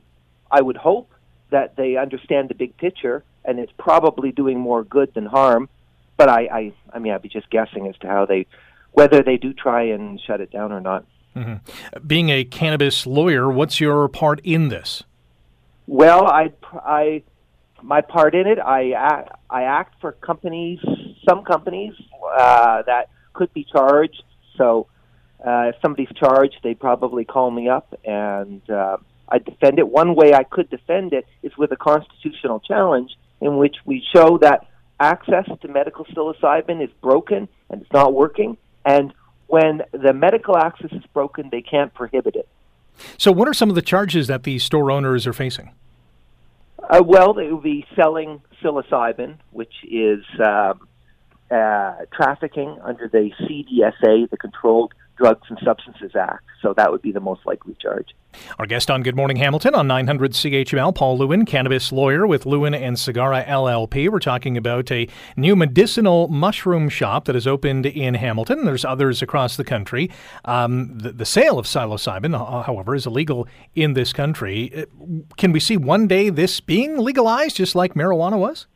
I 0.50 0.62
would 0.62 0.78
hope 0.78 1.12
that 1.52 1.76
they 1.76 1.98
understand 1.98 2.50
the 2.50 2.56
big 2.56 2.76
picture, 2.78 3.24
and 3.46 3.60
it's 3.60 3.72
probably 3.78 4.32
doing 4.32 4.60
more 4.60 4.84
good 4.84 5.14
than 5.14 5.26
harm. 5.26 5.70
But 6.18 6.30
I, 6.30 6.42
I, 6.46 6.74
I 6.94 7.00
mean, 7.00 7.14
I'd 7.14 7.22
be 7.22 7.30
just 7.30 7.50
guessing 7.50 7.88
as 7.88 7.98
to 7.98 8.08
how 8.08 8.26
they, 8.26 8.48
whether 8.94 9.22
they 9.22 9.38
do 9.38 9.54
try 9.54 9.84
and 9.84 10.20
shut 10.20 10.42
it 10.42 10.52
down 10.52 10.72
or 10.72 10.82
not. 10.82 11.06
Mm-hmm. 11.36 12.08
Being 12.08 12.30
a 12.30 12.46
cannabis 12.46 13.06
lawyer, 13.06 13.52
what's 13.52 13.82
your 13.82 14.08
part 14.08 14.40
in 14.44 14.70
this? 14.70 15.04
Well, 15.88 16.26
I, 16.26 16.54
I, 16.74 17.24
my 17.82 18.02
part 18.02 18.34
in 18.34 18.48
it, 18.48 18.58
I 18.60 18.92
act, 18.92 19.32
I 19.50 19.64
act 19.64 20.00
for 20.00 20.14
companies, 20.14 20.80
some 21.28 21.44
companies 21.44 21.94
uh, 22.38 22.84
that 22.84 23.10
could 23.34 23.54
be 23.54 23.66
charged. 23.66 24.24
So 24.58 24.88
uh, 25.46 25.72
if 25.74 25.76
somebody's 25.82 26.16
charged, 26.16 26.60
they 26.64 26.74
probably 26.74 27.26
call 27.26 27.52
me 27.52 27.68
up 27.68 27.94
and 28.06 28.68
uh, 28.70 28.98
I 29.28 29.40
defend 29.40 29.80
it. 29.80 29.88
One 29.90 30.16
way 30.16 30.34
I 30.34 30.44
could 30.44 30.70
defend 30.70 31.12
it 31.12 31.28
is 31.44 31.56
with 31.58 31.74
a 31.74 31.76
constitutional 31.76 32.62
challenge 32.62 33.12
in 33.46 33.58
which 33.58 33.76
we 33.86 34.04
show 34.14 34.38
that 34.40 34.68
access 35.00 35.46
to 35.62 35.68
medical 35.68 36.06
psilocybin 36.06 36.84
is 36.84 36.90
broken 37.02 37.48
and 37.70 37.82
it's 37.82 37.92
not 37.94 38.14
working. 38.14 38.58
And 38.86 39.14
when 39.48 39.84
the 39.92 40.14
medical 40.14 40.58
access 40.58 40.92
is 40.92 41.04
broken, 41.14 41.50
they 41.52 41.62
can't 41.62 41.94
prohibit 41.94 42.36
it. 42.36 42.48
So, 43.18 43.32
what 43.32 43.48
are 43.48 43.54
some 43.54 43.70
of 43.70 43.76
the 43.76 43.82
charges 43.82 44.28
that 44.28 44.44
these 44.44 44.64
store 44.64 44.90
owners 44.90 45.28
are 45.28 45.34
facing? 45.34 45.72
Uh, 46.80 47.04
well, 47.06 47.34
they 47.34 47.48
will 47.48 47.62
be 47.62 47.86
selling 47.96 48.42
psilocybin, 48.62 49.38
which 49.52 49.74
is 49.84 50.24
um, 50.40 50.88
uh, 51.52 51.96
trafficking 52.14 52.78
under 52.84 53.08
the 53.08 53.32
CDSA, 53.42 54.30
the 54.30 54.38
Controlled 54.38 54.94
Drugs 55.18 55.48
and 55.50 55.58
Substances 55.64 56.16
Act. 56.16 56.44
So 56.62 56.74
that 56.78 56.92
would 56.92 57.02
be 57.02 57.12
the 57.12 57.20
most 57.20 57.46
likely 57.46 57.76
charge. 57.80 58.10
Our 58.60 58.66
guest 58.66 58.92
on 58.92 59.04
Good 59.04 59.16
Morning 59.16 59.38
Hamilton 59.38 59.76
on 59.76 59.88
900 59.88 60.34
CHML, 60.34 60.94
Paul 60.94 61.18
Lewin, 61.18 61.46
cannabis 61.46 61.92
lawyer 61.92 62.28
with 62.28 62.46
Lewin 62.46 62.74
and 62.74 62.98
Sagara 62.98 63.46
LLP. 63.46 64.10
We're 64.10 64.20
talking 64.20 64.58
about 64.58 64.92
a 64.92 65.08
new 65.38 65.56
medicinal 65.56 66.28
mushroom 66.28 66.90
shop 66.90 67.26
that 67.26 67.36
has 67.36 67.48
opened 67.48 67.86
in 67.86 68.16
Hamilton. 68.16 68.66
There's 68.66 68.84
others 68.84 69.22
across 69.22 69.56
the 69.56 69.64
country. 69.64 70.12
Um, 70.44 70.98
the, 70.98 71.12
the, 71.12 71.26
sale 71.26 71.60
of 71.60 71.66
psilocybin, 71.66 72.34
uh, 72.34 72.64
however, 72.64 72.96
is 72.96 73.06
illegal 73.06 73.48
in 73.74 73.94
this 73.94 74.14
country. 74.14 74.72
Uh, 74.76 74.86
can 75.38 75.52
we 75.52 75.60
see 75.60 75.78
one 75.78 76.08
day 76.08 76.30
this 76.30 76.60
being 76.60 76.98
legalized, 76.98 77.56
just 77.56 77.76
like 77.76 77.94
marijuana 77.94 78.38
was? 78.38 78.68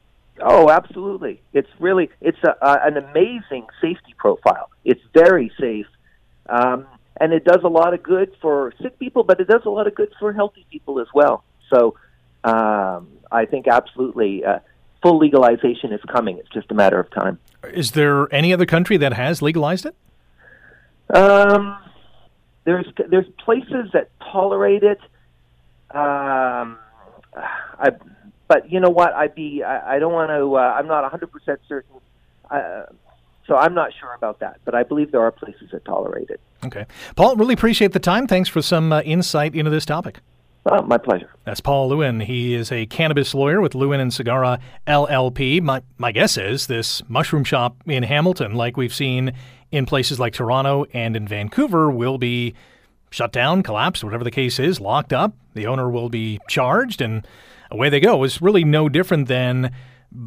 Oh, 0.41 0.69
absolutely. 0.69 1.41
It's 1.53 1.69
really 1.79 2.09
it's 2.21 2.37
a, 2.43 2.55
uh, 2.65 2.77
an 2.83 2.97
amazing 2.97 3.67
safety 3.81 4.15
profile. 4.17 4.69
It's 4.85 5.01
very 5.13 5.51
safe 5.59 5.85
um, 6.49 6.87
and 7.19 7.33
it 7.33 7.43
does 7.43 7.61
a 7.63 7.67
lot 7.67 7.93
of 7.93 8.01
good 8.01 8.33
for 8.41 8.73
sick 8.81 8.97
people, 8.99 9.23
but 9.23 9.39
it 9.39 9.47
does 9.47 9.61
a 9.65 9.69
lot 9.69 9.87
of 9.87 9.95
good 9.95 10.11
for 10.19 10.33
healthy 10.33 10.65
people 10.71 10.99
as 10.99 11.07
well. 11.13 11.43
So 11.69 11.95
um, 12.43 13.07
I 13.31 13.45
think 13.45 13.67
absolutely 13.67 14.43
uh, 14.43 14.59
full 15.01 15.17
legalization 15.17 15.91
is 15.91 16.01
coming. 16.07 16.37
It's 16.37 16.49
just 16.49 16.71
a 16.71 16.73
matter 16.73 16.99
of 16.99 17.09
time. 17.11 17.39
Is 17.73 17.91
there 17.91 18.33
any 18.33 18.53
other 18.53 18.65
country 18.65 18.97
that 18.97 19.13
has 19.13 19.41
legalized 19.41 19.85
it? 19.85 19.95
Um, 21.13 21.77
there's 22.63 22.85
there's 23.09 23.27
places 23.43 23.89
that 23.93 24.09
tolerate 24.31 24.83
it. 24.83 24.99
Um, 25.91 26.77
I, 27.33 27.91
but 28.47 28.71
you 28.71 28.79
know 28.79 28.89
what? 28.89 29.13
I'd 29.13 29.35
be 29.35 29.63
I, 29.63 29.95
I 29.95 29.99
don't 29.99 30.13
want 30.13 30.29
to. 30.29 30.55
Uh, 30.55 30.75
I'm 30.77 30.87
not 30.87 31.01
100 31.01 31.31
percent 31.31 31.59
certain. 31.67 31.95
Uh, 32.49 32.83
so 33.49 33.57
I'm 33.57 33.73
not 33.73 33.91
sure 33.99 34.13
about 34.13 34.39
that, 34.39 34.61
but 34.63 34.75
I 34.75 34.83
believe 34.83 35.11
there 35.11 35.21
are 35.21 35.31
places 35.31 35.69
that 35.71 35.83
tolerate 35.83 36.29
it. 36.29 36.39
Okay. 36.63 36.85
Paul, 37.15 37.35
really 37.35 37.55
appreciate 37.55 37.91
the 37.91 37.99
time. 37.99 38.27
Thanks 38.27 38.47
for 38.47 38.61
some 38.61 38.93
uh, 38.93 39.01
insight 39.01 39.55
into 39.55 39.71
this 39.71 39.85
topic. 39.85 40.19
Uh, 40.65 40.83
my 40.83 40.99
pleasure. 40.99 41.29
That's 41.45 41.59
Paul 41.59 41.89
Lewin. 41.89 42.19
He 42.19 42.53
is 42.53 42.71
a 42.71 42.85
cannabis 42.85 43.33
lawyer 43.33 43.59
with 43.59 43.73
Lewin 43.73 43.99
and 43.99 44.11
Sagara 44.11 44.59
LLP. 44.85 45.61
My, 45.63 45.81
my 45.97 46.11
guess 46.11 46.37
is 46.37 46.67
this 46.67 47.01
mushroom 47.09 47.43
shop 47.43 47.75
in 47.87 48.03
Hamilton, 48.03 48.53
like 48.53 48.77
we've 48.77 48.93
seen 48.93 49.33
in 49.71 49.87
places 49.87 50.19
like 50.19 50.33
Toronto 50.33 50.85
and 50.93 51.15
in 51.15 51.27
Vancouver, 51.27 51.89
will 51.89 52.19
be 52.19 52.53
shut 53.09 53.31
down, 53.31 53.63
collapsed, 53.63 54.03
whatever 54.03 54.23
the 54.23 54.31
case 54.31 54.59
is, 54.59 54.79
locked 54.79 55.11
up. 55.11 55.33
The 55.55 55.65
owner 55.65 55.89
will 55.89 56.09
be 56.09 56.39
charged, 56.47 57.01
and 57.01 57.25
away 57.71 57.89
they 57.89 57.99
go. 57.99 58.23
It's 58.23 58.41
really 58.41 58.63
no 58.63 58.89
different 58.89 59.27
than 59.27 59.73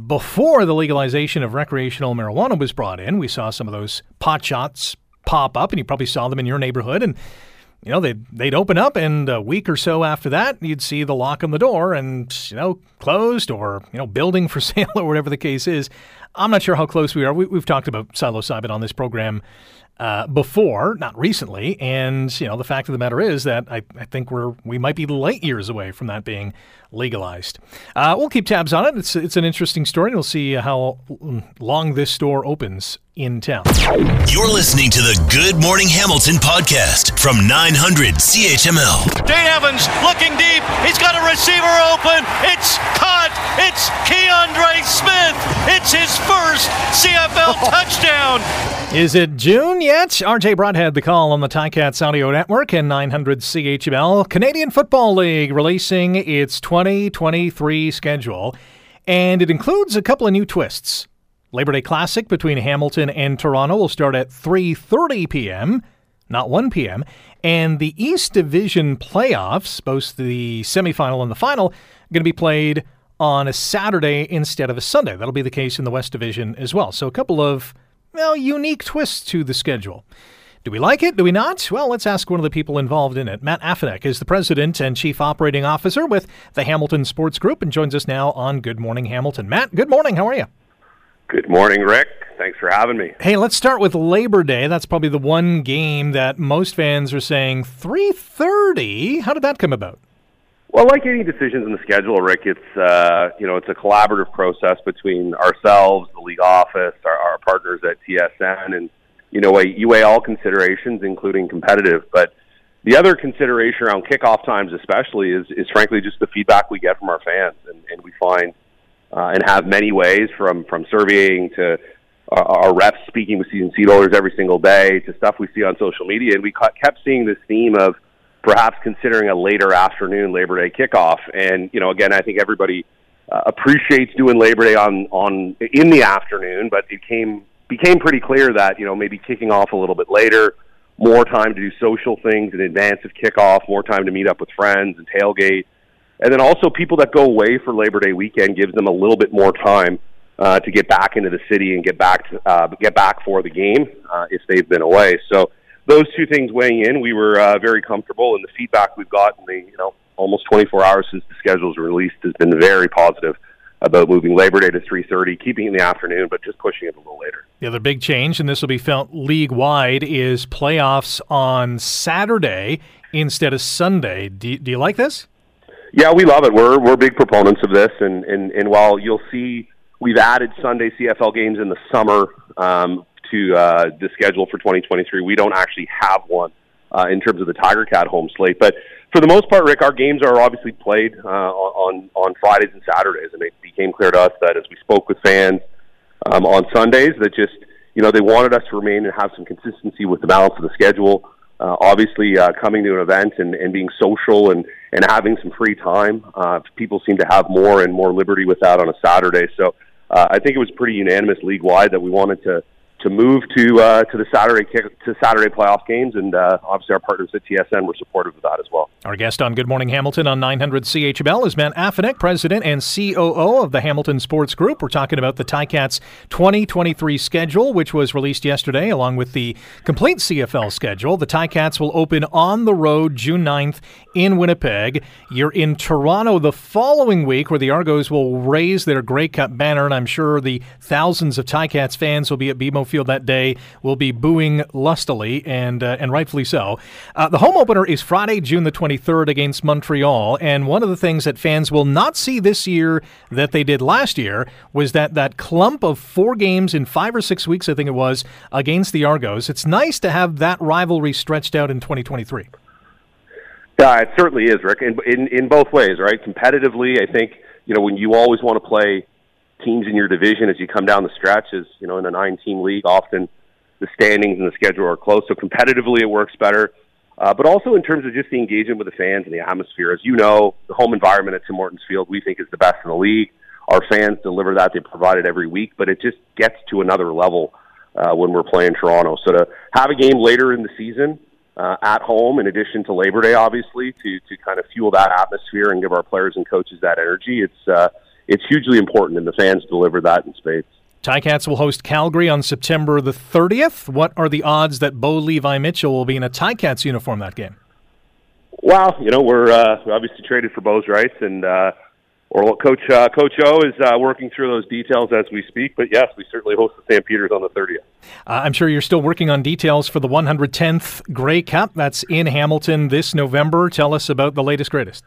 before 0.06 0.64
the 0.64 0.74
legalization 0.74 1.42
of 1.42 1.54
recreational 1.54 2.14
marijuana 2.14 2.58
was 2.58 2.72
brought 2.72 3.00
in, 3.00 3.18
we 3.18 3.28
saw 3.28 3.50
some 3.50 3.66
of 3.66 3.72
those 3.72 4.02
pot 4.18 4.44
shots 4.44 4.96
pop 5.26 5.56
up, 5.56 5.72
and 5.72 5.78
you 5.78 5.84
probably 5.84 6.06
saw 6.06 6.28
them 6.28 6.38
in 6.38 6.46
your 6.46 6.58
neighborhood. 6.58 7.02
And 7.02 7.16
you 7.84 7.90
know 7.90 8.00
they'd 8.00 8.24
they'd 8.32 8.54
open 8.54 8.78
up, 8.78 8.96
and 8.96 9.28
a 9.28 9.40
week 9.40 9.68
or 9.68 9.76
so 9.76 10.04
after 10.04 10.28
that, 10.30 10.58
you'd 10.60 10.82
see 10.82 11.04
the 11.04 11.14
lock 11.14 11.42
on 11.42 11.50
the 11.50 11.58
door, 11.58 11.94
and 11.94 12.50
you 12.50 12.56
know 12.56 12.78
closed 13.00 13.50
or 13.50 13.82
you 13.92 13.98
know 13.98 14.06
building 14.06 14.48
for 14.48 14.60
sale 14.60 14.90
or 14.94 15.04
whatever 15.04 15.30
the 15.30 15.36
case 15.36 15.66
is. 15.66 15.90
I'm 16.34 16.50
not 16.50 16.62
sure 16.62 16.76
how 16.76 16.86
close 16.86 17.14
we 17.14 17.24
are. 17.24 17.32
We, 17.34 17.46
have 17.54 17.66
talked 17.66 17.88
about 17.88 18.12
psilocybin 18.14 18.70
on 18.70 18.80
this 18.80 18.92
program 18.92 19.42
uh, 19.98 20.26
before, 20.26 20.96
not 20.98 21.16
recently. 21.18 21.78
And 21.80 22.40
you 22.40 22.46
know, 22.46 22.56
the 22.56 22.64
fact 22.64 22.88
of 22.88 22.92
the 22.92 22.98
matter 22.98 23.20
is 23.20 23.44
that 23.44 23.70
I, 23.70 23.82
I 23.96 24.04
think 24.06 24.30
we're 24.30 24.54
we 24.64 24.78
might 24.78 24.96
be 24.96 25.06
light 25.06 25.44
years 25.44 25.68
away 25.68 25.92
from 25.92 26.06
that 26.08 26.24
being 26.24 26.52
legalized. 26.90 27.58
Uh, 27.94 28.14
we'll 28.18 28.28
keep 28.28 28.46
tabs 28.46 28.72
on 28.72 28.86
it. 28.86 28.96
It's 28.96 29.14
it's 29.14 29.36
an 29.36 29.44
interesting 29.44 29.86
story, 29.86 30.10
and 30.10 30.16
we'll 30.16 30.22
see 30.22 30.54
how 30.54 30.98
long 31.60 31.94
this 31.94 32.10
store 32.10 32.46
opens 32.46 32.98
in 33.14 33.40
town. 33.40 33.64
You're 34.28 34.50
listening 34.50 34.90
to 34.90 35.00
the 35.00 35.28
Good 35.30 35.62
Morning 35.62 35.88
Hamilton 35.88 36.36
podcast 36.36 37.11
from 37.22 37.46
900 37.46 38.16
CHML. 38.16 39.06
Dane 39.24 39.46
Evans 39.46 39.86
looking 40.02 40.34
deep. 40.34 40.58
He's 40.82 40.98
got 40.98 41.14
a 41.14 41.22
receiver 41.22 41.70
open. 41.94 42.26
It's 42.50 42.78
caught. 42.98 43.30
It's 43.62 43.86
Kiondre 44.10 44.82
Smith. 44.82 45.38
It's 45.70 45.92
his 45.92 46.18
first 46.26 46.66
CFL 46.90 47.54
touchdown. 47.70 48.40
Is 48.92 49.14
it 49.14 49.36
June 49.36 49.80
yet? 49.80 50.08
RJ 50.10 50.56
Broadhead, 50.56 50.94
the 50.94 51.00
call 51.00 51.30
on 51.30 51.38
the 51.38 51.48
Ticats 51.48 52.04
Audio 52.04 52.32
Network 52.32 52.74
and 52.74 52.88
900 52.88 53.38
CHML. 53.38 54.28
Canadian 54.28 54.72
Football 54.72 55.14
League 55.14 55.52
releasing 55.52 56.16
its 56.16 56.60
2023 56.60 57.92
schedule, 57.92 58.56
and 59.06 59.40
it 59.40 59.48
includes 59.48 59.94
a 59.94 60.02
couple 60.02 60.26
of 60.26 60.32
new 60.32 60.44
twists. 60.44 61.06
Labor 61.52 61.70
Day 61.70 61.82
Classic 61.82 62.26
between 62.26 62.58
Hamilton 62.58 63.10
and 63.10 63.38
Toronto 63.38 63.76
will 63.76 63.88
start 63.88 64.16
at 64.16 64.30
3:30 64.30 65.30
p.m., 65.30 65.82
not 66.32 66.50
1 66.50 66.70
p.m., 66.70 67.04
and 67.44 67.78
the 67.78 67.94
East 68.02 68.32
Division 68.32 68.96
playoffs, 68.96 69.82
both 69.82 70.16
the 70.16 70.62
semifinal 70.62 71.22
and 71.22 71.30
the 71.30 71.36
final, 71.36 71.68
are 71.68 72.12
going 72.12 72.20
to 72.20 72.24
be 72.24 72.32
played 72.32 72.84
on 73.20 73.46
a 73.46 73.52
Saturday 73.52 74.26
instead 74.28 74.70
of 74.70 74.76
a 74.76 74.80
Sunday. 74.80 75.16
That'll 75.16 75.32
be 75.32 75.42
the 75.42 75.50
case 75.50 75.78
in 75.78 75.84
the 75.84 75.90
West 75.90 76.10
Division 76.10 76.56
as 76.56 76.74
well. 76.74 76.90
So 76.90 77.06
a 77.06 77.12
couple 77.12 77.40
of 77.40 77.74
well, 78.12 78.36
unique 78.36 78.84
twists 78.84 79.24
to 79.30 79.42
the 79.42 79.54
schedule. 79.54 80.04
Do 80.64 80.70
we 80.70 80.78
like 80.78 81.02
it? 81.02 81.16
Do 81.16 81.24
we 81.24 81.32
not? 81.32 81.70
Well, 81.70 81.88
let's 81.88 82.06
ask 82.06 82.30
one 82.30 82.38
of 82.38 82.44
the 82.44 82.50
people 82.50 82.78
involved 82.78 83.16
in 83.16 83.26
it. 83.26 83.42
Matt 83.42 83.60
Afinec 83.62 84.04
is 84.04 84.18
the 84.18 84.24
president 84.24 84.80
and 84.80 84.96
chief 84.96 85.20
operating 85.20 85.64
officer 85.64 86.06
with 86.06 86.26
the 86.54 86.64
Hamilton 86.64 87.04
Sports 87.04 87.38
Group 87.38 87.62
and 87.62 87.72
joins 87.72 87.94
us 87.94 88.06
now 88.06 88.30
on 88.32 88.60
Good 88.60 88.78
Morning 88.78 89.06
Hamilton. 89.06 89.48
Matt, 89.48 89.74
good 89.74 89.88
morning. 89.88 90.16
How 90.16 90.28
are 90.28 90.34
you? 90.34 90.46
Good 91.32 91.48
morning, 91.48 91.80
Rick. 91.80 92.08
Thanks 92.36 92.58
for 92.58 92.68
having 92.68 92.98
me. 92.98 93.12
Hey, 93.18 93.38
let's 93.38 93.56
start 93.56 93.80
with 93.80 93.94
Labor 93.94 94.44
Day. 94.44 94.66
That's 94.66 94.84
probably 94.84 95.08
the 95.08 95.16
one 95.16 95.62
game 95.62 96.12
that 96.12 96.38
most 96.38 96.74
fans 96.74 97.14
are 97.14 97.20
saying 97.20 97.64
3:30. 97.64 99.22
How 99.22 99.32
did 99.32 99.42
that 99.42 99.58
come 99.58 99.72
about? 99.72 99.98
Well, 100.68 100.84
like 100.90 101.06
any 101.06 101.24
decisions 101.24 101.64
in 101.64 101.72
the 101.72 101.78
schedule, 101.84 102.16
Rick, 102.16 102.40
it's 102.44 102.76
uh, 102.76 103.30
you 103.40 103.46
know 103.46 103.56
it's 103.56 103.68
a 103.70 103.74
collaborative 103.74 104.30
process 104.32 104.76
between 104.84 105.32
ourselves, 105.32 106.10
the 106.12 106.20
league 106.20 106.42
office, 106.42 106.92
our, 107.06 107.16
our 107.16 107.38
partners 107.38 107.80
at 107.82 107.96
TSN, 108.06 108.76
and 108.76 108.90
you 109.30 109.40
know 109.40 109.58
you 109.58 109.88
weigh 109.88 110.02
all 110.02 110.20
considerations, 110.20 111.02
including 111.02 111.48
competitive. 111.48 112.04
But 112.12 112.34
the 112.84 112.94
other 112.94 113.16
consideration 113.16 113.86
around 113.86 114.04
kickoff 114.04 114.44
times, 114.44 114.70
especially, 114.74 115.32
is 115.32 115.46
is 115.48 115.66
frankly 115.72 116.02
just 116.02 116.20
the 116.20 116.26
feedback 116.26 116.70
we 116.70 116.78
get 116.78 116.98
from 116.98 117.08
our 117.08 117.20
fans, 117.24 117.56
and, 117.70 117.82
and 117.90 118.02
we 118.02 118.12
find 118.20 118.52
uh, 119.12 119.32
and 119.34 119.42
have 119.46 119.66
many 119.66 119.92
ways 119.92 120.28
from 120.36 120.64
from 120.64 120.86
surveying 120.90 121.50
to 121.56 121.78
our, 122.28 122.44
our 122.44 122.74
reps 122.74 122.98
speaking 123.06 123.38
with 123.38 123.48
season 123.50 123.72
seat 123.76 123.88
holders 123.88 124.12
every 124.14 124.32
single 124.36 124.58
day 124.58 125.00
to 125.00 125.16
stuff 125.16 125.36
we 125.38 125.48
see 125.54 125.62
on 125.62 125.76
social 125.78 126.06
media, 126.06 126.34
and 126.34 126.42
we 126.42 126.52
kept 126.52 126.98
seeing 127.04 127.24
this 127.24 127.38
theme 127.46 127.74
of 127.76 127.94
perhaps 128.42 128.76
considering 128.82 129.28
a 129.28 129.34
later 129.34 129.72
afternoon 129.72 130.32
Labor 130.32 130.60
Day 130.60 130.74
kickoff. 130.74 131.18
And 131.34 131.70
you 131.72 131.80
know, 131.80 131.90
again, 131.90 132.12
I 132.12 132.20
think 132.20 132.40
everybody 132.40 132.84
uh, 133.30 133.42
appreciates 133.46 134.12
doing 134.16 134.38
Labor 134.38 134.64
Day 134.64 134.74
on 134.74 135.06
on 135.10 135.56
in 135.60 135.90
the 135.90 136.02
afternoon, 136.02 136.68
but 136.70 136.84
it 136.90 137.00
came 137.06 137.44
became 137.68 137.98
pretty 137.98 138.20
clear 138.20 138.52
that 138.52 138.78
you 138.78 138.84
know 138.84 138.96
maybe 138.96 139.18
kicking 139.18 139.50
off 139.50 139.72
a 139.72 139.76
little 139.76 139.94
bit 139.94 140.10
later, 140.10 140.54
more 140.98 141.24
time 141.24 141.54
to 141.54 141.60
do 141.60 141.70
social 141.80 142.16
things 142.22 142.52
in 142.54 142.60
advance 142.60 143.00
of 143.04 143.12
kickoff, 143.14 143.60
more 143.68 143.82
time 143.82 144.06
to 144.06 144.10
meet 144.10 144.26
up 144.26 144.40
with 144.40 144.50
friends 144.56 144.98
and 144.98 145.06
tailgate, 145.08 145.64
and 146.22 146.32
then 146.32 146.40
also 146.40 146.70
people 146.70 146.96
that 146.98 147.12
go 147.12 147.24
away 147.24 147.58
for 147.58 147.74
Labor 147.74 148.00
Day 148.00 148.12
weekend 148.12 148.56
gives 148.56 148.72
them 148.74 148.86
a 148.86 148.90
little 148.90 149.16
bit 149.16 149.32
more 149.32 149.52
time 149.52 149.98
uh, 150.38 150.60
to 150.60 150.70
get 150.70 150.88
back 150.88 151.16
into 151.16 151.30
the 151.30 151.40
city 151.50 151.74
and 151.74 151.84
get 151.84 151.98
back 151.98 152.30
to, 152.30 152.40
uh, 152.48 152.68
get 152.80 152.94
back 152.94 153.24
for 153.24 153.42
the 153.42 153.50
game 153.50 153.86
uh, 154.10 154.26
if 154.30 154.40
they've 154.48 154.68
been 154.68 154.82
away. 154.82 155.20
So 155.32 155.50
those 155.86 156.04
two 156.16 156.26
things 156.26 156.52
weighing 156.52 156.84
in, 156.84 157.00
we 157.00 157.12
were 157.12 157.38
uh, 157.38 157.58
very 157.58 157.82
comfortable, 157.82 158.34
and 158.34 158.44
the 158.44 158.52
feedback 158.56 158.96
we've 158.96 159.08
gotten 159.08 159.44
the 159.46 159.54
you 159.54 159.76
know 159.78 159.94
almost 160.16 160.44
24 160.50 160.84
hours 160.84 161.06
since 161.10 161.24
the 161.28 161.34
schedule's 161.38 161.76
released 161.76 162.14
has 162.22 162.32
been 162.38 162.58
very 162.60 162.88
positive 162.88 163.36
about 163.80 164.08
moving 164.08 164.36
Labor 164.36 164.60
Day 164.60 164.70
to 164.70 164.80
3:30, 164.80 165.36
keeping 165.42 165.66
it 165.66 165.68
in 165.70 165.76
the 165.76 165.82
afternoon, 165.82 166.28
but 166.30 166.42
just 166.42 166.58
pushing 166.58 166.86
it 166.86 166.94
a 166.94 166.98
little 166.98 167.18
later. 167.18 167.44
The 167.58 167.66
other 167.66 167.80
big 167.80 168.00
change, 168.00 168.38
and 168.38 168.48
this 168.48 168.62
will 168.62 168.68
be 168.68 168.78
felt 168.78 169.10
league 169.12 169.50
wide, 169.50 170.04
is 170.04 170.46
playoffs 170.46 171.20
on 171.28 171.80
Saturday 171.80 172.80
instead 173.12 173.52
of 173.52 173.60
Sunday. 173.60 174.28
Do, 174.28 174.56
do 174.56 174.70
you 174.70 174.78
like 174.78 174.96
this? 174.96 175.26
Yeah, 175.92 176.12
we 176.12 176.24
love 176.24 176.44
it. 176.44 176.54
We're 176.54 176.78
we're 176.78 176.96
big 176.96 177.16
proponents 177.16 177.60
of 177.62 177.70
this, 177.72 177.90
and 178.00 178.24
and 178.24 178.50
and 178.52 178.68
while 178.70 178.98
you'll 178.98 179.20
see 179.30 179.68
we've 180.00 180.16
added 180.16 180.50
Sunday 180.62 180.90
CFL 180.98 181.34
games 181.34 181.58
in 181.58 181.68
the 181.68 181.76
summer 181.92 182.28
um, 182.56 183.04
to 183.30 183.54
uh, 183.54 183.84
the 184.00 184.08
schedule 184.14 184.46
for 184.50 184.56
2023, 184.58 185.20
we 185.20 185.36
don't 185.36 185.52
actually 185.54 185.86
have 186.00 186.22
one 186.28 186.50
uh, 186.92 187.06
in 187.10 187.20
terms 187.20 187.42
of 187.42 187.46
the 187.46 187.52
Tiger 187.52 187.84
Cat 187.84 188.06
home 188.06 188.30
slate, 188.36 188.58
but 188.58 188.74
for 189.12 189.20
the 189.20 189.26
most 189.26 189.50
part, 189.50 189.64
Rick, 189.64 189.82
our 189.82 189.92
games 189.92 190.22
are 190.24 190.40
obviously 190.40 190.72
played 190.72 191.14
uh, 191.22 191.28
on 191.28 192.08
on 192.14 192.32
Fridays 192.40 192.70
and 192.72 192.80
Saturdays, 192.90 193.28
and 193.34 193.42
it 193.42 193.52
became 193.60 193.92
clear 193.92 194.10
to 194.10 194.18
us 194.18 194.32
that 194.40 194.56
as 194.56 194.64
we 194.70 194.76
spoke 194.80 195.10
with 195.10 195.18
fans 195.22 195.60
um, 196.24 196.46
on 196.46 196.64
Sundays, 196.74 197.12
that 197.20 197.34
just 197.34 197.52
you 197.94 198.02
know 198.02 198.10
they 198.10 198.22
wanted 198.22 198.54
us 198.54 198.62
to 198.70 198.76
remain 198.76 199.04
and 199.04 199.12
have 199.20 199.30
some 199.36 199.44
consistency 199.44 200.06
with 200.06 200.22
the 200.22 200.26
balance 200.26 200.54
of 200.56 200.62
the 200.62 200.70
schedule. 200.72 201.28
Uh, 201.60 201.76
obviously, 201.82 202.38
uh, 202.38 202.48
coming 202.58 202.82
to 202.82 202.94
an 202.94 203.00
event 203.00 203.34
and, 203.36 203.54
and 203.54 203.74
being 203.74 203.88
social 204.00 204.50
and 204.50 204.64
and 204.92 205.04
having 205.08 205.36
some 205.42 205.50
free 205.52 205.74
time, 205.74 206.24
uh, 206.34 206.60
people 206.76 207.00
seem 207.06 207.16
to 207.18 207.26
have 207.28 207.48
more 207.48 207.82
and 207.82 207.92
more 207.92 208.12
liberty 208.12 208.44
with 208.44 208.60
that 208.60 208.78
on 208.80 208.88
a 208.88 208.94
Saturday. 209.04 209.48
So 209.56 209.74
uh, 210.10 210.28
I 210.30 210.38
think 210.38 210.54
it 210.56 210.58
was 210.58 210.70
pretty 210.72 210.94
unanimous 210.94 211.38
league 211.42 211.62
wide 211.62 211.92
that 211.92 212.00
we 212.00 212.10
wanted 212.10 212.42
to 212.44 212.62
to 213.02 213.10
move 213.10 213.42
to 213.56 213.80
uh, 213.80 214.04
to 214.04 214.18
the 214.18 214.26
Saturday 214.32 214.64
to 214.72 215.14
Saturday 215.22 215.50
playoff 215.50 215.86
games, 215.86 216.14
and 216.14 216.34
uh, 216.34 216.58
obviously 216.62 216.94
our 216.94 217.00
partners 217.00 217.30
at 217.34 217.42
TSN 217.44 217.86
were 217.86 217.94
supportive 217.98 218.36
of 218.36 218.42
that 218.42 218.60
as 218.60 218.66
well. 218.72 218.90
Our 219.04 219.16
guest 219.16 219.42
on 219.42 219.54
Good 219.54 219.66
Morning 219.66 219.88
Hamilton 219.88 220.26
on 220.26 220.38
900 220.40 220.84
CHML 220.84 221.46
is 221.46 221.56
Matt 221.56 221.74
Afinec, 221.74 222.18
President 222.18 222.64
and 222.64 222.80
COO 222.80 223.62
of 223.62 223.72
the 223.72 223.80
Hamilton 223.80 224.20
Sports 224.20 224.54
Group. 224.54 224.80
We're 224.80 224.88
talking 224.88 225.18
about 225.18 225.36
the 225.36 225.44
Ticats 225.44 226.00
2023 226.30 227.18
schedule, 227.18 227.72
which 227.72 227.92
was 227.92 228.14
released 228.14 228.44
yesterday, 228.44 228.90
along 228.90 229.16
with 229.16 229.32
the 229.32 229.56
complete 229.84 230.18
CFL 230.18 230.70
schedule. 230.72 231.16
The 231.16 231.26
Ticats 231.26 231.80
will 231.80 231.90
open 231.94 232.24
on 232.32 232.64
the 232.64 232.74
road 232.74 233.16
June 233.16 233.44
9th 233.44 233.80
in 234.14 234.36
Winnipeg. 234.36 235.02
You're 235.30 235.50
in 235.50 235.74
Toronto 235.74 236.38
the 236.38 236.52
following 236.52 237.26
week, 237.26 237.50
where 237.50 237.58
the 237.58 237.70
Argos 237.70 238.10
will 238.10 238.40
raise 238.40 238.84
their 238.84 239.02
Grey 239.02 239.28
Cup 239.28 239.56
banner, 239.56 239.84
and 239.84 239.94
I'm 239.94 240.06
sure 240.06 240.40
the 240.40 240.62
thousands 240.80 241.38
of 241.38 241.46
Ticats 241.46 241.96
fans 241.96 242.30
will 242.30 242.36
be 242.36 242.50
at 242.50 242.58
BMO 242.58 242.86
Field 242.92 243.06
that 243.06 243.24
day 243.24 243.56
will 243.82 243.96
be 243.96 244.12
booing 244.12 244.62
lustily, 244.74 245.42
and 245.46 245.82
uh, 245.82 245.96
and 245.98 246.12
rightfully 246.12 246.44
so. 246.44 246.78
Uh, 247.16 247.30
the 247.30 247.38
home 247.38 247.56
opener 247.56 247.86
is 247.86 248.02
Friday, 248.02 248.38
June 248.40 248.64
the 248.64 248.70
23rd 248.70 249.28
against 249.28 249.64
Montreal, 249.64 250.36
and 250.42 250.66
one 250.66 250.82
of 250.82 250.90
the 250.90 250.96
things 250.96 251.24
that 251.24 251.38
fans 251.38 251.72
will 251.72 251.86
not 251.86 252.16
see 252.16 252.38
this 252.38 252.66
year 252.66 253.02
that 253.30 253.52
they 253.52 253.64
did 253.64 253.80
last 253.80 254.18
year 254.18 254.46
was 254.74 254.92
that 254.92 255.14
that 255.14 255.38
clump 255.38 255.82
of 255.82 255.98
four 255.98 256.34
games 256.34 256.74
in 256.74 256.84
five 256.84 257.16
or 257.16 257.22
six 257.22 257.48
weeks, 257.48 257.66
I 257.66 257.74
think 257.74 257.86
it 257.86 257.92
was, 257.92 258.24
against 258.52 258.92
the 258.92 259.06
Argos. 259.06 259.48
It's 259.48 259.64
nice 259.64 259.98
to 260.00 260.10
have 260.10 260.38
that 260.38 260.60
rivalry 260.60 261.14
stretched 261.14 261.54
out 261.54 261.70
in 261.70 261.80
2023. 261.80 262.48
Yeah, 263.80 264.00
it 264.00 264.10
certainly 264.18 264.44
is, 264.44 264.58
Rick. 264.62 264.82
In, 264.82 264.98
in 265.06 265.28
in 265.28 265.48
both 265.48 265.72
ways, 265.72 265.98
right? 265.98 266.22
Competitively, 266.22 267.00
I 267.02 267.10
think 267.10 267.32
you 267.64 267.74
know 267.74 267.80
when 267.80 267.96
you 267.96 268.12
always 268.14 268.42
want 268.42 268.62
to 268.62 268.68
play 268.68 269.06
teams 269.64 269.86
in 269.86 269.96
your 269.96 270.08
division 270.08 270.48
as 270.48 270.58
you 270.58 270.66
come 270.66 270.86
down 270.86 271.02
the 271.02 271.10
stretch. 271.16 271.46
Is 271.52 271.66
you 271.78 271.86
know 271.86 271.98
in 271.98 272.06
a 272.06 272.10
nine-team 272.10 272.62
league, 272.62 272.84
often 272.84 273.28
the 273.80 273.88
standings 273.94 274.38
and 274.38 274.46
the 274.46 274.54
schedule 274.54 274.86
are 274.86 274.96
close, 274.96 275.22
so 275.28 275.34
competitively 275.34 276.00
it 276.00 276.06
works 276.06 276.34
better. 276.38 276.72
Uh, 277.18 277.34
but 277.34 277.46
also 277.46 277.74
in 277.74 277.82
terms 277.82 278.06
of 278.06 278.12
just 278.14 278.30
the 278.30 278.38
engagement 278.38 278.78
with 278.78 278.86
the 278.86 278.96
fans 278.96 279.24
and 279.26 279.34
the 279.34 279.40
atmosphere. 279.40 279.92
As 279.92 280.00
you 280.02 280.16
know, 280.16 280.54
the 280.66 280.74
home 280.74 280.94
environment 280.94 281.34
at 281.34 281.42
Tim 281.46 281.56
Hortons 281.56 281.82
Field 281.86 282.08
we 282.08 282.20
think 282.20 282.40
is 282.40 282.46
the 282.50 282.56
best 282.56 282.76
in 282.84 282.90
the 282.90 282.96
league. 282.96 283.30
Our 283.68 283.80
fans 283.88 284.18
deliver 284.22 284.54
that; 284.54 284.72
they 284.72 284.80
provide 284.80 285.18
it 285.18 285.26
every 285.26 285.46
week, 285.46 285.72
but 285.76 285.88
it 285.88 286.00
just 286.00 286.16
gets 286.36 286.56
to 286.70 286.80
another 286.80 287.12
level 287.12 287.54
uh, 287.94 288.14
when 288.14 288.32
we're 288.32 288.42
playing 288.42 288.74
Toronto. 288.74 289.16
So 289.24 289.32
to 289.32 289.48
have 289.72 289.90
a 289.90 289.94
game 289.94 290.18
later 290.18 290.52
in 290.52 290.62
the 290.62 290.70
season 290.76 291.18
uh, 291.56 291.76
at 291.82 292.02
home, 292.02 292.38
in 292.38 292.46
addition 292.46 292.82
to 292.84 292.94
Labor 292.94 293.20
Day, 293.20 293.34
obviously, 293.34 293.92
to 294.02 294.20
to 294.20 294.36
kind 294.44 294.58
of 294.58 294.64
fuel 294.72 294.90
that 294.92 295.10
atmosphere 295.12 295.70
and 295.70 295.82
give 295.82 295.92
our 295.92 296.02
players 296.02 296.34
and 296.36 296.48
coaches 296.48 296.80
that 296.80 296.98
energy, 296.98 297.42
it's 297.42 297.68
uh, 297.68 297.88
it's 298.28 298.44
hugely 298.48 298.78
important, 298.78 299.18
and 299.18 299.26
the 299.26 299.32
fans 299.32 299.64
deliver 299.66 300.00
that 300.00 300.26
in 300.26 300.34
spades. 300.34 300.66
Ticats 301.02 301.48
will 301.48 301.56
host 301.56 301.82
Calgary 301.82 302.28
on 302.28 302.42
September 302.42 303.00
the 303.00 303.12
30th. 303.12 303.88
What 303.88 304.12
are 304.16 304.28
the 304.28 304.44
odds 304.44 304.78
that 304.78 305.00
Bo 305.00 305.18
Levi 305.18 305.58
Mitchell 305.58 305.92
will 305.92 306.04
be 306.04 306.16
in 306.16 306.22
a 306.22 306.30
Ticats 306.30 306.84
uniform 306.84 307.18
that 307.18 307.34
game? 307.34 307.56
Well, 308.62 308.96
you 309.00 309.10
know, 309.10 309.20
we're 309.20 309.50
uh, 309.50 309.82
we 309.84 309.90
obviously 309.90 310.24
traded 310.26 310.52
for 310.52 310.60
Bo's 310.60 310.86
rights, 310.86 311.14
and 311.20 311.44
uh, 311.44 311.72
or 312.30 312.56
Coach 312.56 312.80
uh, 312.88 313.08
Coach 313.08 313.34
O 313.44 313.60
is 313.62 313.74
uh, 313.84 313.98
working 313.98 314.30
through 314.30 314.48
those 314.48 314.68
details 314.68 315.10
as 315.12 315.26
we 315.32 315.42
speak. 315.48 315.74
But 315.76 315.88
yes, 315.92 316.06
we 316.16 316.24
certainly 316.30 316.56
host 316.56 316.74
the 316.76 316.82
Stampeders 316.84 317.30
on 317.30 317.42
the 317.42 317.50
30th. 317.50 317.78
Uh, 318.26 318.42
I'm 318.44 318.52
sure 318.52 318.68
you're 318.68 318.80
still 318.80 319.02
working 319.02 319.28
on 319.28 319.42
details 319.42 319.88
for 319.88 320.00
the 320.00 320.08
110th 320.08 321.12
Grey 321.12 321.42
Cup. 321.42 321.72
That's 321.74 322.04
in 322.04 322.26
Hamilton 322.26 322.88
this 322.88 323.14
November. 323.14 323.68
Tell 323.68 323.92
us 323.92 324.08
about 324.08 324.34
the 324.34 324.42
latest, 324.42 324.70
greatest. 324.70 325.04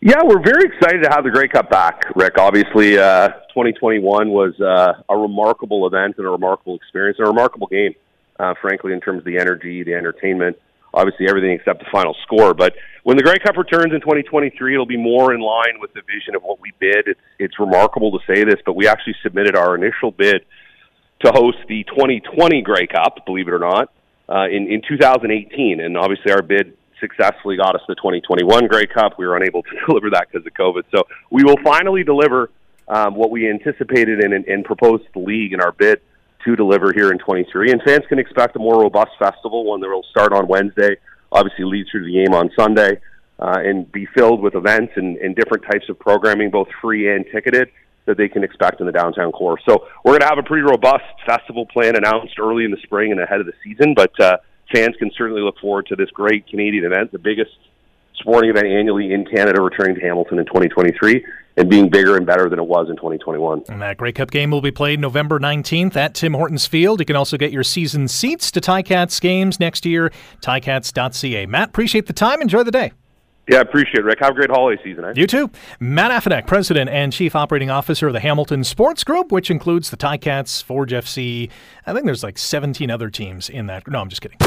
Yeah, 0.00 0.22
we're 0.22 0.42
very 0.42 0.64
excited 0.66 1.02
to 1.04 1.08
have 1.10 1.24
the 1.24 1.30
Grey 1.30 1.48
Cup 1.48 1.70
back, 1.70 2.04
Rick. 2.14 2.36
Obviously, 2.38 2.98
uh, 2.98 3.28
2021 3.54 4.28
was 4.28 4.52
uh, 4.60 5.02
a 5.08 5.16
remarkable 5.16 5.86
event 5.86 6.16
and 6.18 6.26
a 6.26 6.30
remarkable 6.30 6.76
experience, 6.76 7.18
and 7.18 7.26
a 7.26 7.30
remarkable 7.30 7.68
game, 7.68 7.94
uh, 8.38 8.52
frankly, 8.60 8.92
in 8.92 9.00
terms 9.00 9.20
of 9.20 9.24
the 9.24 9.38
energy, 9.38 9.82
the 9.82 9.94
entertainment, 9.94 10.58
obviously 10.92 11.26
everything 11.28 11.52
except 11.52 11.80
the 11.80 11.90
final 11.90 12.14
score. 12.22 12.52
But 12.52 12.74
when 13.04 13.16
the 13.16 13.22
Grey 13.22 13.38
Cup 13.38 13.56
returns 13.56 13.92
in 13.92 14.00
2023, 14.00 14.74
it'll 14.74 14.86
be 14.86 14.96
more 14.96 15.32
in 15.32 15.40
line 15.40 15.80
with 15.80 15.92
the 15.94 16.02
vision 16.02 16.34
of 16.34 16.42
what 16.42 16.60
we 16.60 16.72
bid. 16.78 17.08
It's, 17.08 17.20
it's 17.38 17.58
remarkable 17.58 18.18
to 18.18 18.24
say 18.26 18.44
this, 18.44 18.60
but 18.64 18.74
we 18.74 18.86
actually 18.86 19.16
submitted 19.22 19.56
our 19.56 19.74
initial 19.74 20.10
bid 20.10 20.44
to 21.24 21.32
host 21.32 21.58
the 21.68 21.84
2020 21.84 22.62
Grey 22.62 22.86
Cup, 22.86 23.24
believe 23.26 23.48
it 23.48 23.54
or 23.54 23.58
not, 23.58 23.92
uh, 24.28 24.46
in, 24.46 24.68
in 24.70 24.82
2018. 24.86 25.80
And 25.80 25.96
obviously, 25.96 26.32
our 26.32 26.42
bid 26.42 26.76
successfully 27.04 27.56
got 27.56 27.74
us 27.74 27.82
the 27.86 27.94
2021 27.96 28.66
Grey 28.66 28.86
Cup. 28.86 29.18
We 29.18 29.26
were 29.26 29.36
unable 29.36 29.62
to 29.62 29.70
deliver 29.86 30.10
that 30.10 30.28
because 30.30 30.46
of 30.46 30.54
COVID. 30.54 30.84
So 30.94 31.02
we 31.30 31.44
will 31.44 31.58
finally 31.62 32.02
deliver 32.02 32.50
um, 32.88 33.14
what 33.14 33.30
we 33.30 33.48
anticipated 33.48 34.20
and, 34.20 34.32
and, 34.32 34.46
and 34.46 34.64
proposed 34.64 35.04
to 35.04 35.10
the 35.14 35.20
league 35.20 35.52
in 35.52 35.60
our 35.60 35.72
bid 35.72 36.00
to 36.44 36.56
deliver 36.56 36.92
here 36.92 37.10
in 37.10 37.18
23. 37.18 37.72
And 37.72 37.82
fans 37.82 38.04
can 38.08 38.18
expect 38.18 38.56
a 38.56 38.58
more 38.58 38.80
robust 38.80 39.12
festival, 39.18 39.64
one 39.64 39.80
that 39.80 39.88
will 39.88 40.06
start 40.10 40.32
on 40.32 40.46
Wednesday, 40.46 40.96
obviously 41.32 41.64
lead 41.64 41.86
through 41.90 42.04
the 42.04 42.12
game 42.12 42.34
on 42.34 42.50
Sunday, 42.58 43.00
uh, 43.38 43.58
and 43.58 43.90
be 43.90 44.06
filled 44.14 44.40
with 44.40 44.54
events 44.54 44.92
and, 44.96 45.16
and 45.18 45.34
different 45.34 45.64
types 45.64 45.88
of 45.88 45.98
programming, 45.98 46.50
both 46.50 46.68
free 46.80 47.14
and 47.14 47.24
ticketed, 47.32 47.70
that 48.06 48.18
they 48.18 48.28
can 48.28 48.44
expect 48.44 48.80
in 48.80 48.86
the 48.86 48.92
downtown 48.92 49.32
core. 49.32 49.58
So 49.66 49.86
we're 50.04 50.12
going 50.12 50.20
to 50.20 50.28
have 50.28 50.38
a 50.38 50.42
pretty 50.42 50.62
robust 50.62 51.04
festival 51.26 51.66
plan 51.66 51.96
announced 51.96 52.38
early 52.38 52.64
in 52.64 52.70
the 52.70 52.80
spring 52.82 53.12
and 53.12 53.20
ahead 53.20 53.40
of 53.40 53.46
the 53.46 53.54
season, 53.64 53.94
but 53.94 54.12
uh, 54.20 54.36
fans 54.72 54.96
can 54.98 55.10
certainly 55.16 55.42
look 55.42 55.58
forward 55.58 55.86
to 55.86 55.96
this 55.96 56.10
great 56.10 56.46
Canadian 56.46 56.84
event, 56.84 57.12
the 57.12 57.18
biggest 57.18 57.52
sporting 58.16 58.50
event 58.50 58.66
annually 58.66 59.12
in 59.12 59.24
Canada, 59.24 59.60
returning 59.60 59.94
to 59.96 60.00
Hamilton 60.00 60.38
in 60.38 60.46
2023 60.46 61.24
and 61.56 61.70
being 61.70 61.88
bigger 61.88 62.16
and 62.16 62.26
better 62.26 62.48
than 62.48 62.58
it 62.58 62.66
was 62.66 62.88
in 62.88 62.96
2021. 62.96 63.64
And 63.68 63.82
that 63.82 63.96
Grey 63.96 64.12
Cup 64.12 64.30
game 64.30 64.50
will 64.50 64.60
be 64.60 64.70
played 64.70 64.98
November 64.98 65.38
19th 65.38 65.96
at 65.96 66.14
Tim 66.14 66.34
Hortons 66.34 66.66
Field. 66.66 67.00
You 67.00 67.06
can 67.06 67.16
also 67.16 67.36
get 67.36 67.52
your 67.52 67.62
season 67.62 68.08
seats 68.08 68.50
to 68.52 68.60
Ticats 68.60 69.20
games 69.20 69.60
next 69.60 69.86
year, 69.86 70.10
ticats.ca. 70.40 71.46
Matt, 71.46 71.68
appreciate 71.68 72.06
the 72.06 72.12
time. 72.12 72.40
Enjoy 72.40 72.62
the 72.62 72.72
day. 72.72 72.92
Yeah, 73.46 73.58
I 73.58 73.60
appreciate 73.60 73.98
it, 73.98 74.04
Rick. 74.04 74.20
Have 74.20 74.30
a 74.30 74.34
great 74.34 74.48
holiday 74.48 74.82
season. 74.82 75.04
Eh? 75.04 75.12
You 75.16 75.26
too. 75.26 75.50
Matt 75.78 76.10
Afinec, 76.10 76.46
President 76.46 76.88
and 76.88 77.12
Chief 77.12 77.36
Operating 77.36 77.70
Officer 77.70 78.06
of 78.06 78.14
the 78.14 78.20
Hamilton 78.20 78.64
Sports 78.64 79.04
Group, 79.04 79.30
which 79.30 79.50
includes 79.50 79.90
the 79.90 79.98
Ticats, 79.98 80.62
Forge 80.62 80.92
FC. 80.92 81.50
I 81.86 81.92
think 81.92 82.06
there's 82.06 82.22
like 82.22 82.38
17 82.38 82.90
other 82.90 83.10
teams 83.10 83.50
in 83.50 83.66
that. 83.66 83.86
No, 83.86 84.00
I'm 84.00 84.08
just 84.08 84.22
kidding. 84.22 84.38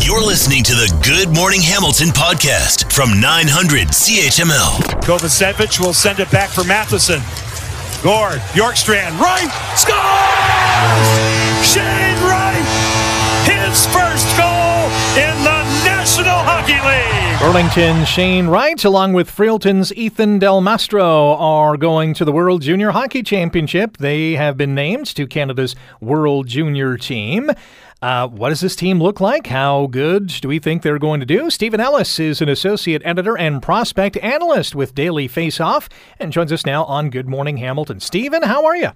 You're 0.00 0.24
listening 0.24 0.64
to 0.64 0.72
the 0.74 0.92
Good 1.06 1.32
Morning 1.34 1.60
Hamilton 1.62 2.08
podcast 2.08 2.92
from 2.92 3.20
900 3.20 3.88
CHML. 3.88 4.78
Kovacevic 5.02 5.78
will 5.78 5.94
send 5.94 6.18
it 6.18 6.30
back 6.32 6.50
for 6.50 6.64
Matheson. 6.64 7.20
Gourde, 8.02 8.40
Bjorkstrand, 8.50 9.14
right, 9.22 9.46
scores! 9.78 11.62
Shane 11.62 12.18
Wright, 12.26 12.66
his 13.46 13.86
first 13.94 14.26
goal 14.34 14.90
in 15.14 15.38
the 15.46 15.62
National 15.86 16.42
Hockey 16.42 16.82
League. 16.82 17.11
Burlington 17.42 18.04
Shane 18.04 18.46
Wright, 18.46 18.84
along 18.84 19.14
with 19.14 19.28
Freelton's 19.28 19.92
Ethan 19.94 20.38
Del 20.38 20.60
Mastro, 20.60 21.34
are 21.34 21.76
going 21.76 22.14
to 22.14 22.24
the 22.24 22.30
World 22.30 22.62
Junior 22.62 22.92
Hockey 22.92 23.24
Championship. 23.24 23.96
They 23.96 24.34
have 24.34 24.56
been 24.56 24.76
named 24.76 25.06
to 25.16 25.26
Canada's 25.26 25.74
World 26.00 26.46
Junior 26.46 26.96
team. 26.96 27.50
Uh, 28.00 28.28
what 28.28 28.50
does 28.50 28.60
this 28.60 28.76
team 28.76 29.02
look 29.02 29.20
like? 29.20 29.48
How 29.48 29.88
good 29.88 30.28
do 30.28 30.46
we 30.46 30.60
think 30.60 30.82
they're 30.82 31.00
going 31.00 31.18
to 31.18 31.26
do? 31.26 31.50
Stephen 31.50 31.80
Ellis 31.80 32.20
is 32.20 32.40
an 32.40 32.48
associate 32.48 33.02
editor 33.04 33.36
and 33.36 33.60
prospect 33.60 34.16
analyst 34.18 34.76
with 34.76 34.94
Daily 34.94 35.28
Faceoff 35.28 35.90
and 36.20 36.32
joins 36.32 36.52
us 36.52 36.64
now 36.64 36.84
on 36.84 37.10
Good 37.10 37.28
Morning 37.28 37.56
Hamilton. 37.56 37.98
Stephen, 37.98 38.44
how 38.44 38.64
are 38.64 38.76
you? 38.76 38.90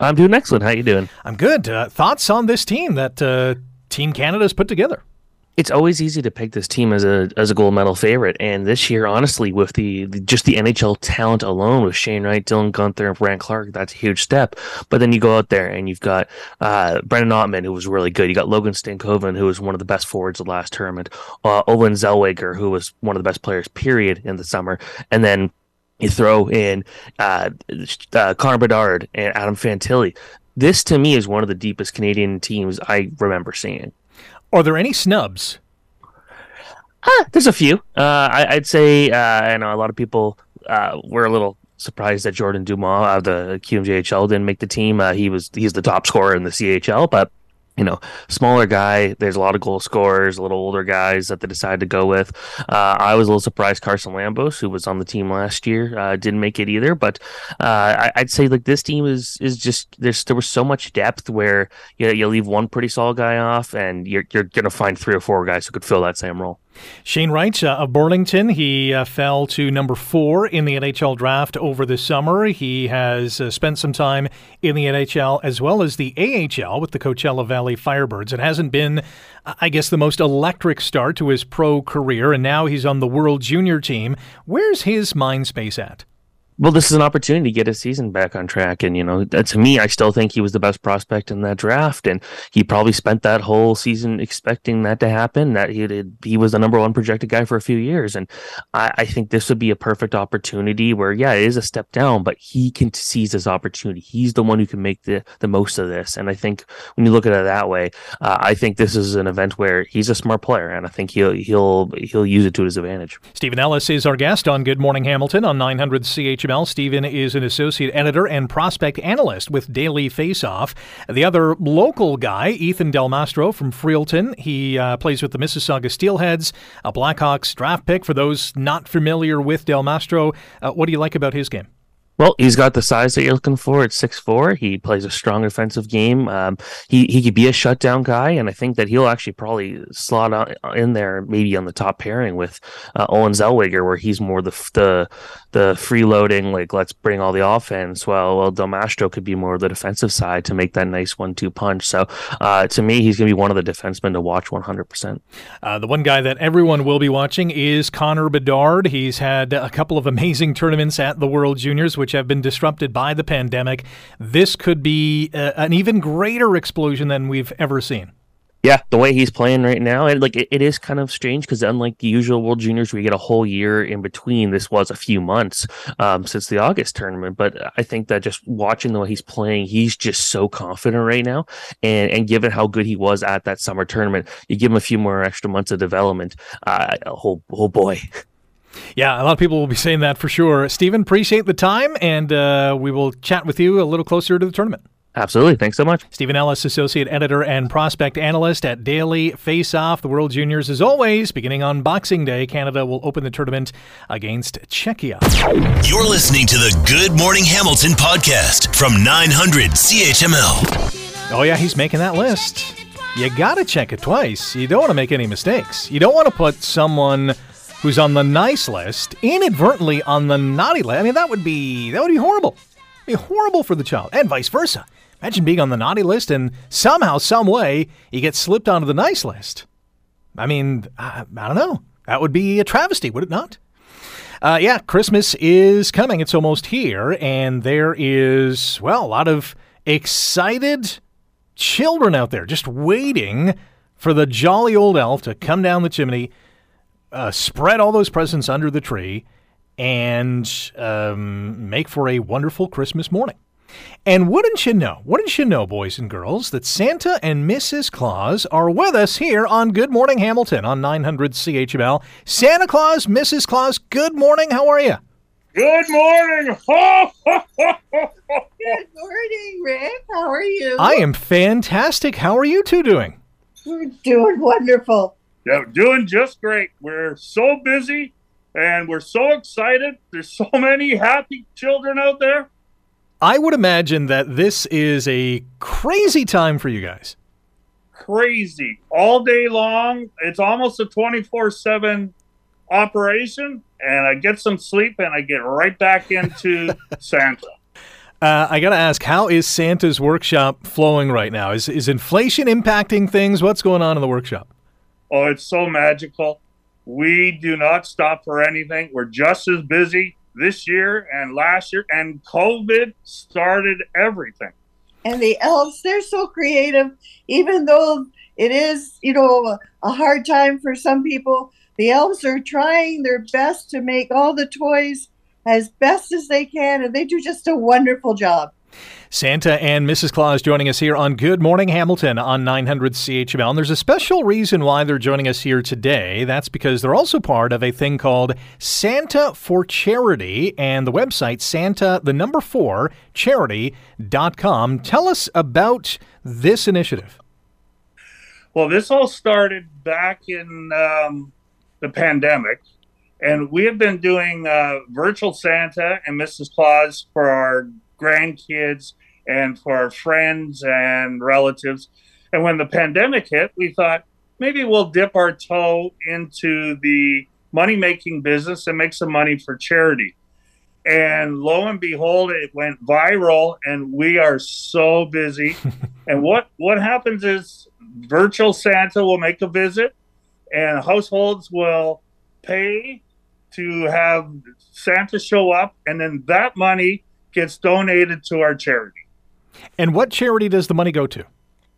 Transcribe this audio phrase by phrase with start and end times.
[0.00, 0.62] I'm doing excellent.
[0.62, 1.10] How are you doing?
[1.26, 1.68] I'm good.
[1.68, 3.56] Uh, thoughts on this team that uh,
[3.90, 5.02] Team Canada's put together?
[5.56, 8.66] It's always easy to pick this team as a as a gold medal favorite, and
[8.66, 12.72] this year, honestly, with the, the, just the NHL talent alone, with Shane Wright, Dylan
[12.72, 14.56] Guenther, and Brandt Clarke, that's a huge step.
[14.88, 16.28] But then you go out there and you've got
[16.62, 18.30] uh, Brennan Othmann, who was really good.
[18.30, 21.10] You got Logan Stankoven, who was one of the best forwards of the last tournament.
[21.44, 24.78] Uh, Olen Zellweger, who was one of the best players, period, in the summer,
[25.10, 25.50] and then
[25.98, 26.84] you throw in
[27.18, 27.50] uh,
[28.14, 30.16] uh, Connor Bedard and Adam Fantilli.
[30.56, 33.92] This to me is one of the deepest Canadian teams I remember seeing.
[34.52, 35.58] Are there any snubs?
[37.04, 37.76] Ah, there's a few.
[37.96, 40.38] Uh, I, would say uh, I know a lot of people
[40.68, 45.00] uh, were a little surprised that Jordan Dumais of the QMJHL didn't make the team.
[45.00, 47.32] Uh, he was he's the top scorer in the CHL, but
[47.76, 49.14] you know, smaller guy.
[49.14, 52.06] There's a lot of goal scorers, a little older guys that they decided to go
[52.06, 52.32] with.
[52.68, 55.98] Uh, I was a little surprised Carson Lambos, who was on the team last year,
[55.98, 56.94] uh, didn't make it either.
[56.94, 57.18] But
[57.60, 60.92] uh, I, would say like this team is is just there's there was so much
[60.92, 64.70] depth where you know, you leave one pretty solid guy off, and you're you're gonna
[64.70, 66.58] find three or four guys who could fill that same role.
[67.04, 71.56] Shane Wright uh, of Burlington, he uh, fell to number four in the NHL draft
[71.56, 72.46] over the summer.
[72.46, 74.28] He has uh, spent some time
[74.62, 78.32] in the NHL as well as the AHL with the Coachella Valley Firebirds.
[78.32, 79.02] It hasn't been,
[79.44, 83.06] I guess, the most electric start to his pro career, and now he's on the
[83.06, 84.16] World Junior team.
[84.44, 86.04] Where's his mind space at?
[86.58, 88.82] Well, this is an opportunity to get his season back on track.
[88.82, 91.56] And, you know, to me, I still think he was the best prospect in that
[91.56, 92.06] draft.
[92.06, 96.36] And he probably spent that whole season expecting that to happen, that he did, he
[96.36, 98.14] was the number one projected guy for a few years.
[98.14, 98.28] And
[98.74, 101.90] I, I, think this would be a perfect opportunity where, yeah, it is a step
[101.92, 104.00] down, but he can seize this opportunity.
[104.00, 106.16] He's the one who can make the, the most of this.
[106.16, 106.64] And I think
[106.96, 109.84] when you look at it that way, uh, I think this is an event where
[109.84, 110.68] he's a smart player.
[110.68, 113.18] And I think he'll, he'll, he'll use it to his advantage.
[113.34, 116.04] Stephen Ellis is our guest on Good Morning Hamilton on 900
[116.42, 116.66] CHML.
[116.66, 120.74] Stephen is an associate editor and prospect analyst with Daily Faceoff.
[121.08, 125.86] The other local guy, Ethan Del Mastro from Freelton, he uh, plays with the Mississauga
[125.86, 126.52] Steelheads,
[126.84, 128.04] a Blackhawks draft pick.
[128.04, 131.68] For those not familiar with Del Mastro, uh, what do you like about his game?
[132.18, 134.54] Well, he's got the size that you're looking for at six four.
[134.54, 136.28] He plays a strong offensive game.
[136.28, 139.82] Um, he he could be a shutdown guy, and I think that he'll actually probably
[139.92, 142.60] slot on, in there, maybe on the top pairing with
[142.94, 145.08] uh, Olen Zellweger, where he's more the the
[145.52, 148.06] the freeloading, like let's bring all the offense.
[148.06, 151.18] Well, well, Del Mastro could be more of the defensive side to make that nice
[151.18, 151.86] one two punch.
[151.86, 152.06] So
[152.40, 154.82] uh, to me, he's going to be one of the defensemen to watch 100.
[154.82, 155.22] Uh, percent
[155.62, 158.88] The one guy that everyone will be watching is Connor Bedard.
[158.88, 162.92] He's had a couple of amazing tournaments at the World Juniors which have been disrupted
[162.92, 163.84] by the pandemic.
[164.18, 168.12] This could be uh, an even greater explosion than we've ever seen.
[168.62, 171.44] Yeah, the way he's playing right now, and like it, it is kind of strange
[171.44, 174.88] because unlike the usual World Juniors, we get a whole year in between, this was
[174.88, 175.66] a few months
[175.98, 177.36] um, since the August tournament.
[177.36, 181.24] But I think that just watching the way he's playing, he's just so confident right
[181.24, 181.46] now,
[181.82, 184.80] and and given how good he was at that summer tournament, you give him a
[184.80, 186.36] few more extra months of development.
[186.64, 188.00] Uh, oh, oh boy.
[188.94, 190.68] Yeah, a lot of people will be saying that for sure.
[190.68, 194.46] Stephen, appreciate the time, and uh, we will chat with you a little closer to
[194.46, 194.84] the tournament.
[195.14, 195.56] Absolutely.
[195.56, 196.04] Thanks so much.
[196.10, 200.00] Stephen Ellis, Associate Editor and Prospect Analyst at Daily Face Off.
[200.00, 203.72] The World Juniors, as always, beginning on Boxing Day, Canada will open the tournament
[204.08, 205.18] against Czechia.
[205.86, 211.30] You're listening to the Good Morning Hamilton podcast from 900 CHML.
[211.32, 212.82] Oh, yeah, he's making that list.
[213.18, 214.56] You got to check it twice.
[214.56, 215.90] You don't want to make any mistakes.
[215.90, 217.34] You don't want to put someone
[217.82, 221.00] who's on the nice list inadvertently on the naughty list.
[221.00, 222.56] I mean, that would be that would be horrible.
[223.06, 224.86] It'd be horrible for the child, and vice versa.
[225.22, 228.94] Imagine being on the naughty list and somehow, some way, you get slipped onto the
[228.94, 229.66] nice list.
[230.36, 231.82] I mean, I, I don't know.
[232.06, 233.58] That would be a travesty, would it not?
[234.42, 236.20] Uh, yeah, Christmas is coming.
[236.20, 239.54] It's almost here, and there is well a lot of
[239.86, 240.98] excited
[241.54, 243.54] children out there just waiting
[243.94, 246.30] for the jolly old elf to come down the chimney
[247.12, 249.24] uh, spread all those presents under the tree
[249.78, 253.36] and um, make for a wonderful Christmas morning.
[254.04, 257.90] And wouldn't you know, wouldn't you know, boys and girls, that Santa and Mrs.
[257.90, 262.02] Claus are with us here on Good Morning Hamilton on 900 CHML.
[262.24, 263.46] Santa Claus, Mrs.
[263.46, 264.50] Claus, good morning.
[264.50, 264.96] How are you?
[265.54, 266.56] Good morning.
[266.66, 267.10] good
[268.94, 270.04] morning, Rick.
[270.10, 270.76] How are you?
[270.78, 272.16] I am fantastic.
[272.16, 273.20] How are you two doing?
[273.66, 275.16] We're doing wonderful.
[275.46, 276.70] Yeah, we're doing just great.
[276.80, 278.14] We're so busy
[278.54, 279.98] and we're so excited.
[280.10, 282.48] There's so many happy children out there.
[283.22, 287.16] I would imagine that this is a crazy time for you guys.
[287.92, 288.80] Crazy.
[288.90, 290.10] All day long.
[290.22, 292.12] It's almost a 24 7
[292.72, 293.62] operation.
[293.80, 297.46] And I get some sleep and I get right back into Santa.
[298.20, 301.52] Uh, I got to ask, how is Santa's workshop flowing right now?
[301.52, 303.40] Is, is inflation impacting things?
[303.40, 304.48] What's going on in the workshop?
[305.12, 306.40] Oh, it's so magical.
[306.86, 308.90] We do not stop for anything.
[308.92, 314.52] We're just as busy this year and last year, and COVID started everything.
[315.04, 316.90] And the elves, they're so creative,
[317.28, 321.52] even though it is, you know, a hard time for some people.
[321.76, 325.08] The elves are trying their best to make all the toys
[325.46, 328.52] as best as they can, and they do just a wonderful job.
[329.10, 330.12] Santa and Mrs.
[330.12, 333.50] Claus joining us here on Good Morning Hamilton on 900 CHML.
[333.50, 336.24] And there's a special reason why they're joining us here today.
[336.24, 341.40] That's because they're also part of a thing called Santa for Charity and the website
[341.40, 344.80] Santa, the number four, charity.com.
[344.80, 347.18] Tell us about this initiative.
[348.54, 351.32] Well, this all started back in um,
[351.80, 352.62] the pandemic.
[353.20, 356.52] And we have been doing uh, virtual Santa and Mrs.
[356.52, 357.68] Claus for our
[358.02, 358.94] grandkids
[359.26, 361.88] and for our friends and relatives.
[362.32, 364.04] And when the pandemic hit, we thought
[364.38, 369.56] maybe we'll dip our toe into the money making business and make some money for
[369.56, 370.16] charity.
[370.84, 375.56] And lo and behold, it went viral, and we are so busy.
[376.08, 379.94] and what what happens is virtual Santa will make a visit,
[380.52, 382.02] and households will
[382.42, 383.00] pay
[383.52, 384.28] to have
[384.72, 389.00] Santa show up, and then that money gets donated to our charity.
[389.78, 391.24] And what charity does the money go to?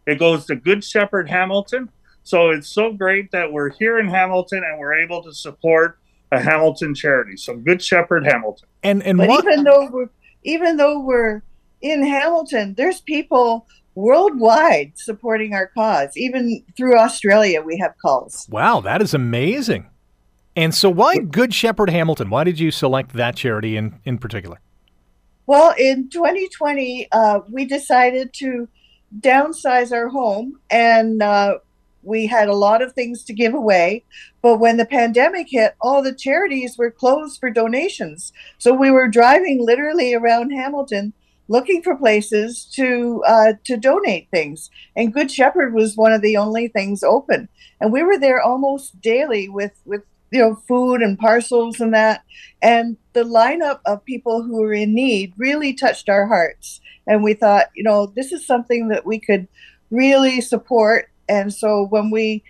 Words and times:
It 0.06 0.18
goes 0.18 0.46
to 0.46 0.56
Good 0.56 0.84
Shepherd 0.84 1.28
Hamilton. 1.28 1.90
So 2.22 2.50
it's 2.50 2.68
so 2.68 2.92
great 2.92 3.30
that 3.32 3.52
we're 3.52 3.70
here 3.70 3.98
in 3.98 4.08
Hamilton 4.08 4.62
and 4.64 4.78
we're 4.78 4.94
able 4.94 5.22
to 5.22 5.32
support 5.32 5.98
a 6.32 6.40
Hamilton 6.40 6.94
charity. 6.94 7.36
So 7.36 7.56
Good 7.56 7.82
Shepherd 7.82 8.24
Hamilton. 8.24 8.68
And 8.82 9.02
and 9.02 9.18
but 9.18 9.28
what? 9.28 9.44
even 9.44 9.64
though 9.64 9.88
we're 9.90 10.10
even 10.42 10.76
though 10.76 11.00
we're 11.00 11.42
in 11.80 12.04
Hamilton, 12.04 12.74
there's 12.74 13.00
people 13.00 13.66
worldwide 13.94 14.92
supporting 14.96 15.54
our 15.54 15.68
cause. 15.68 16.16
Even 16.16 16.64
through 16.76 16.98
Australia, 16.98 17.62
we 17.62 17.76
have 17.78 17.94
calls. 18.00 18.46
Wow, 18.50 18.80
that 18.80 19.02
is 19.02 19.14
amazing. 19.14 19.88
And 20.56 20.74
so, 20.74 20.88
why 20.88 21.18
Good 21.18 21.52
Shepherd 21.52 21.90
Hamilton? 21.90 22.30
Why 22.30 22.44
did 22.44 22.58
you 22.58 22.70
select 22.70 23.12
that 23.14 23.36
charity 23.36 23.76
in, 23.76 24.00
in 24.04 24.18
particular? 24.18 24.60
Well, 25.46 25.74
in 25.78 26.08
2020, 26.08 27.08
uh, 27.12 27.40
we 27.50 27.64
decided 27.64 28.32
to 28.34 28.68
downsize 29.20 29.92
our 29.92 30.08
home 30.08 30.58
and 30.70 31.22
uh, 31.22 31.58
we 32.02 32.26
had 32.26 32.48
a 32.48 32.54
lot 32.54 32.82
of 32.82 32.92
things 32.92 33.24
to 33.24 33.32
give 33.32 33.54
away. 33.54 34.04
But 34.42 34.58
when 34.58 34.76
the 34.76 34.86
pandemic 34.86 35.48
hit, 35.50 35.74
all 35.80 36.02
the 36.02 36.14
charities 36.14 36.76
were 36.78 36.90
closed 36.90 37.40
for 37.40 37.50
donations. 37.50 38.32
So 38.58 38.72
we 38.72 38.90
were 38.90 39.08
driving 39.08 39.64
literally 39.64 40.14
around 40.14 40.50
Hamilton 40.50 41.12
looking 41.48 41.82
for 41.82 41.96
places 41.96 42.64
to 42.72 43.22
uh, 43.26 43.52
to 43.64 43.76
donate 43.76 44.28
things. 44.30 44.70
And 44.96 45.12
Good 45.12 45.30
Shepherd 45.30 45.74
was 45.74 45.96
one 45.96 46.12
of 46.12 46.22
the 46.22 46.36
only 46.36 46.68
things 46.68 47.02
open. 47.02 47.48
And 47.80 47.92
we 47.92 48.02
were 48.02 48.18
there 48.18 48.40
almost 48.40 49.00
daily 49.00 49.48
with 49.48 49.72
with 49.84 50.02
you 50.34 50.40
know 50.40 50.56
food 50.66 51.00
and 51.00 51.16
parcels 51.16 51.80
and 51.80 51.94
that. 51.94 52.24
And 52.60 52.96
the 53.12 53.22
lineup 53.22 53.78
of 53.86 54.04
people 54.04 54.42
who 54.42 54.60
were 54.60 54.72
in 54.72 54.92
need 54.92 55.32
really 55.36 55.72
touched 55.72 56.08
our 56.08 56.26
hearts. 56.26 56.80
And 57.06 57.22
we 57.22 57.34
thought 57.34 57.66
you 57.74 57.84
know 57.84 58.06
this 58.06 58.32
is 58.32 58.44
something 58.44 58.88
that 58.88 59.06
we 59.06 59.20
could 59.20 59.46
really 59.90 60.40
support. 60.40 61.08
And 61.28 61.54
so 61.54 61.86
when 61.86 62.10
we 62.10 62.42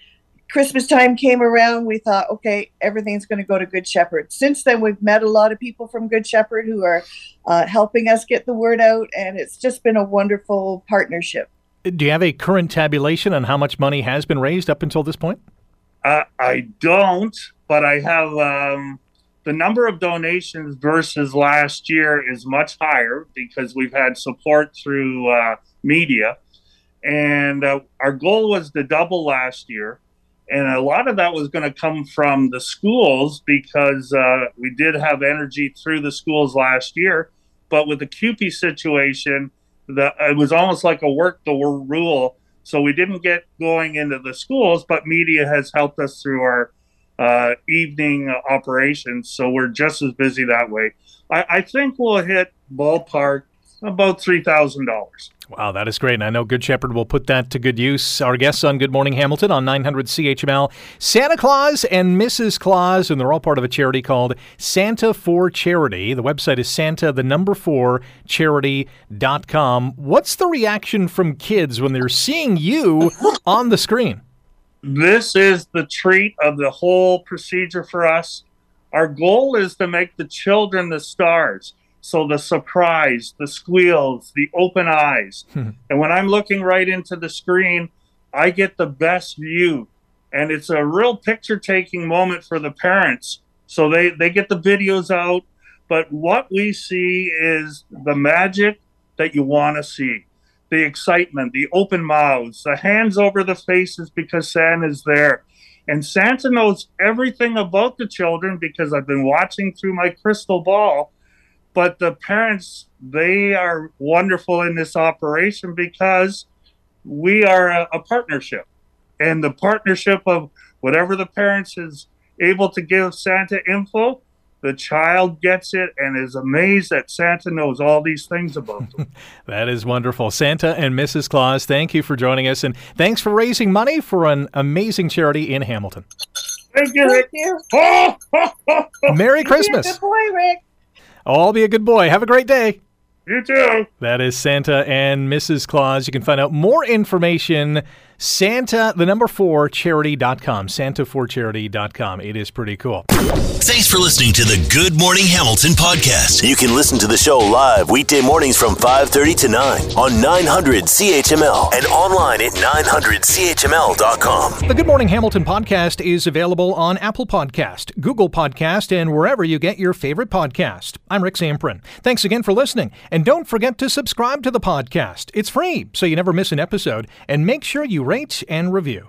christmas 0.50 0.86
time 0.86 1.16
came 1.16 1.42
around 1.42 1.86
we 1.86 1.96
thought 1.98 2.28
okay 2.30 2.70
everything's 2.82 3.24
going 3.24 3.38
to 3.38 3.44
go 3.44 3.58
to 3.58 3.66
good 3.66 3.86
shepherd. 3.86 4.32
Since 4.32 4.64
then 4.64 4.80
we've 4.80 5.00
met 5.02 5.22
a 5.22 5.28
lot 5.28 5.52
of 5.52 5.60
people 5.60 5.86
from 5.86 6.08
good 6.08 6.26
shepherd 6.26 6.66
who 6.66 6.84
are 6.84 7.04
uh, 7.46 7.66
helping 7.66 8.08
us 8.08 8.24
get 8.24 8.46
the 8.46 8.54
word 8.54 8.80
out 8.80 9.08
and 9.16 9.38
it's 9.38 9.58
just 9.58 9.82
been 9.82 9.96
a 9.96 10.04
wonderful 10.04 10.84
partnership. 10.88 11.50
Do 11.82 12.04
you 12.04 12.10
have 12.12 12.22
a 12.22 12.32
current 12.32 12.70
tabulation 12.70 13.34
on 13.34 13.44
how 13.44 13.58
much 13.58 13.78
money 13.78 14.02
has 14.02 14.24
been 14.24 14.38
raised 14.38 14.70
up 14.70 14.82
until 14.82 15.02
this 15.02 15.16
point 15.16 15.40
uh, 16.04 16.24
I 16.38 16.68
don't, 16.80 17.36
but 17.66 17.84
I 17.84 18.00
have 18.00 18.28
um, 18.36 18.98
the 19.44 19.52
number 19.52 19.86
of 19.86 20.00
donations 20.00 20.76
versus 20.76 21.34
last 21.34 21.88
year 21.88 22.30
is 22.30 22.44
much 22.46 22.76
higher 22.80 23.26
because 23.34 23.74
we've 23.74 23.92
had 23.92 24.18
support 24.18 24.74
through 24.76 25.28
uh, 25.30 25.56
media. 25.82 26.38
And 27.02 27.64
uh, 27.64 27.80
our 28.00 28.12
goal 28.12 28.50
was 28.50 28.70
to 28.72 28.82
double 28.82 29.24
last 29.24 29.68
year. 29.68 30.00
And 30.50 30.68
a 30.68 30.80
lot 30.80 31.08
of 31.08 31.16
that 31.16 31.32
was 31.32 31.48
going 31.48 31.62
to 31.62 31.72
come 31.72 32.04
from 32.04 32.50
the 32.50 32.60
schools 32.60 33.42
because 33.46 34.12
uh, 34.12 34.46
we 34.58 34.74
did 34.74 34.94
have 34.94 35.22
energy 35.22 35.74
through 35.82 36.02
the 36.02 36.12
schools 36.12 36.54
last 36.54 36.96
year. 36.96 37.30
But 37.70 37.86
with 37.86 37.98
the 37.98 38.06
CUPE 38.06 38.50
situation, 38.50 39.50
the, 39.86 40.14
it 40.20 40.36
was 40.36 40.52
almost 40.52 40.84
like 40.84 41.02
a 41.02 41.10
work 41.10 41.40
the 41.44 41.52
rule 41.52 42.36
so 42.64 42.80
we 42.80 42.92
didn't 42.92 43.22
get 43.22 43.44
going 43.60 43.94
into 43.94 44.18
the 44.18 44.34
schools, 44.34 44.84
but 44.88 45.06
media 45.06 45.46
has 45.46 45.70
helped 45.74 45.98
us 46.00 46.20
through 46.20 46.42
our 46.42 46.72
uh, 47.18 47.54
evening 47.68 48.34
operations. 48.50 49.30
So 49.30 49.50
we're 49.50 49.68
just 49.68 50.02
as 50.02 50.12
busy 50.12 50.44
that 50.44 50.68
way. 50.70 50.92
I, 51.30 51.44
I 51.48 51.60
think 51.60 51.96
we'll 51.98 52.24
hit 52.24 52.52
ballpark 52.74 53.42
about 53.82 54.18
$3,000. 54.20 55.30
Wow, 55.50 55.72
that 55.72 55.88
is 55.88 55.98
great. 55.98 56.14
And 56.14 56.24
I 56.24 56.30
know 56.30 56.44
Good 56.44 56.64
Shepherd 56.64 56.94
will 56.94 57.04
put 57.04 57.26
that 57.26 57.50
to 57.50 57.58
good 57.58 57.78
use. 57.78 58.20
Our 58.20 58.36
guests 58.36 58.64
on 58.64 58.78
Good 58.78 58.92
Morning 58.92 59.12
Hamilton 59.12 59.50
on 59.50 59.64
900 59.64 60.06
CHML, 60.06 60.72
Santa 60.98 61.36
Claus 61.36 61.84
and 61.84 62.18
Mrs. 62.18 62.58
Claus, 62.58 63.10
and 63.10 63.20
they're 63.20 63.32
all 63.32 63.40
part 63.40 63.58
of 63.58 63.64
a 63.64 63.68
charity 63.68 64.00
called 64.00 64.34
Santa 64.56 65.12
for 65.12 65.50
Charity. 65.50 66.14
The 66.14 66.22
website 66.22 66.58
is 66.58 66.68
Santa, 66.68 67.12
the 67.12 67.22
number 67.22 67.54
four, 67.54 68.00
charity.com. 68.26 69.92
What's 69.96 70.36
the 70.36 70.46
reaction 70.46 71.08
from 71.08 71.36
kids 71.36 71.80
when 71.80 71.92
they're 71.92 72.08
seeing 72.08 72.56
you 72.56 73.10
on 73.46 73.68
the 73.68 73.78
screen? 73.78 74.22
This 74.82 75.36
is 75.36 75.66
the 75.72 75.84
treat 75.86 76.34
of 76.42 76.56
the 76.56 76.70
whole 76.70 77.20
procedure 77.20 77.84
for 77.84 78.06
us. 78.06 78.44
Our 78.92 79.08
goal 79.08 79.56
is 79.56 79.74
to 79.76 79.86
make 79.86 80.16
the 80.16 80.24
children 80.24 80.88
the 80.88 81.00
stars. 81.00 81.74
So 82.04 82.28
the 82.28 82.36
surprise, 82.36 83.32
the 83.38 83.46
squeals, 83.46 84.30
the 84.36 84.50
open 84.52 84.86
eyes. 84.86 85.46
Hmm. 85.54 85.70
and 85.88 85.98
when 85.98 86.12
I'm 86.12 86.28
looking 86.28 86.60
right 86.60 86.86
into 86.86 87.16
the 87.16 87.30
screen, 87.30 87.88
I 88.30 88.50
get 88.50 88.76
the 88.76 88.84
best 88.84 89.38
view. 89.38 89.88
And 90.30 90.50
it's 90.50 90.68
a 90.68 90.84
real 90.84 91.16
picture 91.16 91.58
taking 91.58 92.06
moment 92.06 92.44
for 92.44 92.58
the 92.58 92.72
parents. 92.72 93.40
So 93.66 93.88
they, 93.88 94.10
they 94.10 94.28
get 94.28 94.50
the 94.50 94.60
videos 94.60 95.10
out. 95.10 95.44
But 95.88 96.12
what 96.12 96.48
we 96.50 96.74
see 96.74 97.32
is 97.40 97.84
the 97.90 98.14
magic 98.14 98.82
that 99.16 99.34
you 99.34 99.42
want 99.42 99.78
to 99.78 99.82
see 99.82 100.26
the 100.68 100.84
excitement, 100.84 101.54
the 101.54 101.68
open 101.72 102.04
mouths, 102.04 102.64
the 102.64 102.76
hands 102.76 103.16
over 103.16 103.42
the 103.42 103.54
faces 103.54 104.10
because 104.10 104.50
Santa's 104.50 105.04
there. 105.04 105.44
And 105.88 106.04
Santa 106.04 106.50
knows 106.50 106.88
everything 107.00 107.56
about 107.56 107.96
the 107.96 108.06
children 108.06 108.58
because 108.58 108.92
I've 108.92 109.06
been 109.06 109.24
watching 109.24 109.72
through 109.72 109.94
my 109.94 110.10
crystal 110.10 110.60
ball 110.60 111.13
but 111.74 111.98
the 111.98 112.12
parents 112.12 112.86
they 113.00 113.54
are 113.54 113.90
wonderful 113.98 114.62
in 114.62 114.74
this 114.74 114.96
operation 114.96 115.74
because 115.74 116.46
we 117.04 117.44
are 117.44 117.68
a, 117.68 117.88
a 117.92 117.98
partnership 117.98 118.66
and 119.20 119.42
the 119.44 119.50
partnership 119.50 120.22
of 120.26 120.50
whatever 120.80 121.16
the 121.16 121.26
parents 121.26 121.76
is 121.78 122.06
able 122.40 122.68
to 122.70 122.82
give 122.82 123.14
Santa 123.14 123.60
info, 123.68 124.20
the 124.60 124.72
child 124.72 125.40
gets 125.40 125.74
it 125.74 125.90
and 125.98 126.16
is 126.16 126.34
amazed 126.34 126.90
that 126.90 127.10
Santa 127.10 127.50
knows 127.50 127.80
all 127.80 128.02
these 128.02 128.26
things 128.26 128.56
about 128.56 128.90
them. 128.96 129.12
that 129.46 129.68
is 129.68 129.84
wonderful. 129.84 130.30
Santa 130.30 130.74
and 130.78 130.94
Mrs. 130.94 131.28
Claus, 131.28 131.66
thank 131.66 131.92
you 131.92 132.02
for 132.02 132.16
joining 132.16 132.48
us 132.48 132.64
and 132.64 132.76
thanks 132.96 133.20
for 133.20 133.30
raising 133.30 133.70
money 133.72 134.00
for 134.00 134.24
an 134.26 134.48
amazing 134.54 135.08
charity 135.10 135.54
in 135.54 135.62
Hamilton. 135.62 136.04
Thank 136.74 136.94
you, 136.94 137.08
Thank 137.08 137.28
Rick. 137.32 138.08
you. 139.02 139.14
Merry 139.14 139.40
You 139.40 139.44
be 139.44 139.48
a 139.48 139.52
Christmas. 139.52 139.92
Good 139.92 140.00
boy, 140.00 140.32
Rick. 140.32 140.58
I'll 141.26 141.52
be 141.52 141.64
a 141.64 141.68
good 141.68 141.84
boy. 141.84 142.08
Have 142.10 142.22
a 142.22 142.26
great 142.26 142.46
day. 142.46 142.80
You 143.26 143.42
too. 143.42 143.86
That 144.00 144.20
is 144.20 144.36
Santa 144.36 144.86
and 144.86 145.30
Mrs. 145.30 145.66
Claus. 145.66 146.06
You 146.06 146.12
can 146.12 146.22
find 146.22 146.40
out 146.40 146.52
more 146.52 146.84
information. 146.84 147.82
Santa, 148.24 148.94
the 148.96 149.04
number 149.04 149.28
four, 149.28 149.68
charity.com. 149.68 150.68
Santa4charity.com. 150.68 152.22
It 152.22 152.36
is 152.36 152.50
pretty 152.50 152.76
cool. 152.78 153.04
Thanks 153.10 153.86
for 153.86 153.98
listening 153.98 154.32
to 154.32 154.44
the 154.44 154.66
Good 154.72 154.98
Morning 154.98 155.26
Hamilton 155.26 155.72
podcast. 155.72 156.42
You 156.46 156.56
can 156.56 156.74
listen 156.74 156.98
to 157.00 157.06
the 157.06 157.18
show 157.18 157.36
live 157.38 157.90
weekday 157.90 158.22
mornings 158.22 158.56
from 158.56 158.74
5:30 158.76 159.34
to 159.40 159.48
9 159.48 159.80
on 159.96 160.20
900 160.22 160.84
CHML 160.84 161.68
and 161.74 161.84
online 161.86 162.40
at 162.40 162.52
900CHML.com. 162.52 164.68
The 164.68 164.74
Good 164.74 164.86
Morning 164.86 165.08
Hamilton 165.08 165.44
podcast 165.44 166.00
is 166.04 166.26
available 166.26 166.72
on 166.74 166.96
Apple 166.98 167.26
Podcast, 167.26 168.00
Google 168.00 168.30
Podcast, 168.30 168.90
and 168.90 169.12
wherever 169.12 169.44
you 169.44 169.58
get 169.58 169.78
your 169.78 169.92
favorite 169.92 170.30
podcast. 170.30 170.96
I'm 171.10 171.22
Rick 171.22 171.34
Zamprogna. 171.34 171.82
Thanks 172.02 172.24
again 172.24 172.42
for 172.42 172.54
listening. 172.54 172.90
And 173.10 173.22
don't 173.24 173.46
forget 173.46 173.76
to 173.78 173.90
subscribe 173.90 174.42
to 174.44 174.50
the 174.50 174.60
podcast. 174.60 175.30
It's 175.34 175.50
free, 175.50 175.88
so 175.92 176.06
you 176.06 176.16
never 176.16 176.32
miss 176.32 176.52
an 176.52 176.60
episode. 176.60 177.06
And 177.28 177.44
make 177.44 177.64
sure 177.64 177.84
you 177.84 178.02
rate 178.14 178.44
and 178.48 178.72
review. 178.72 179.08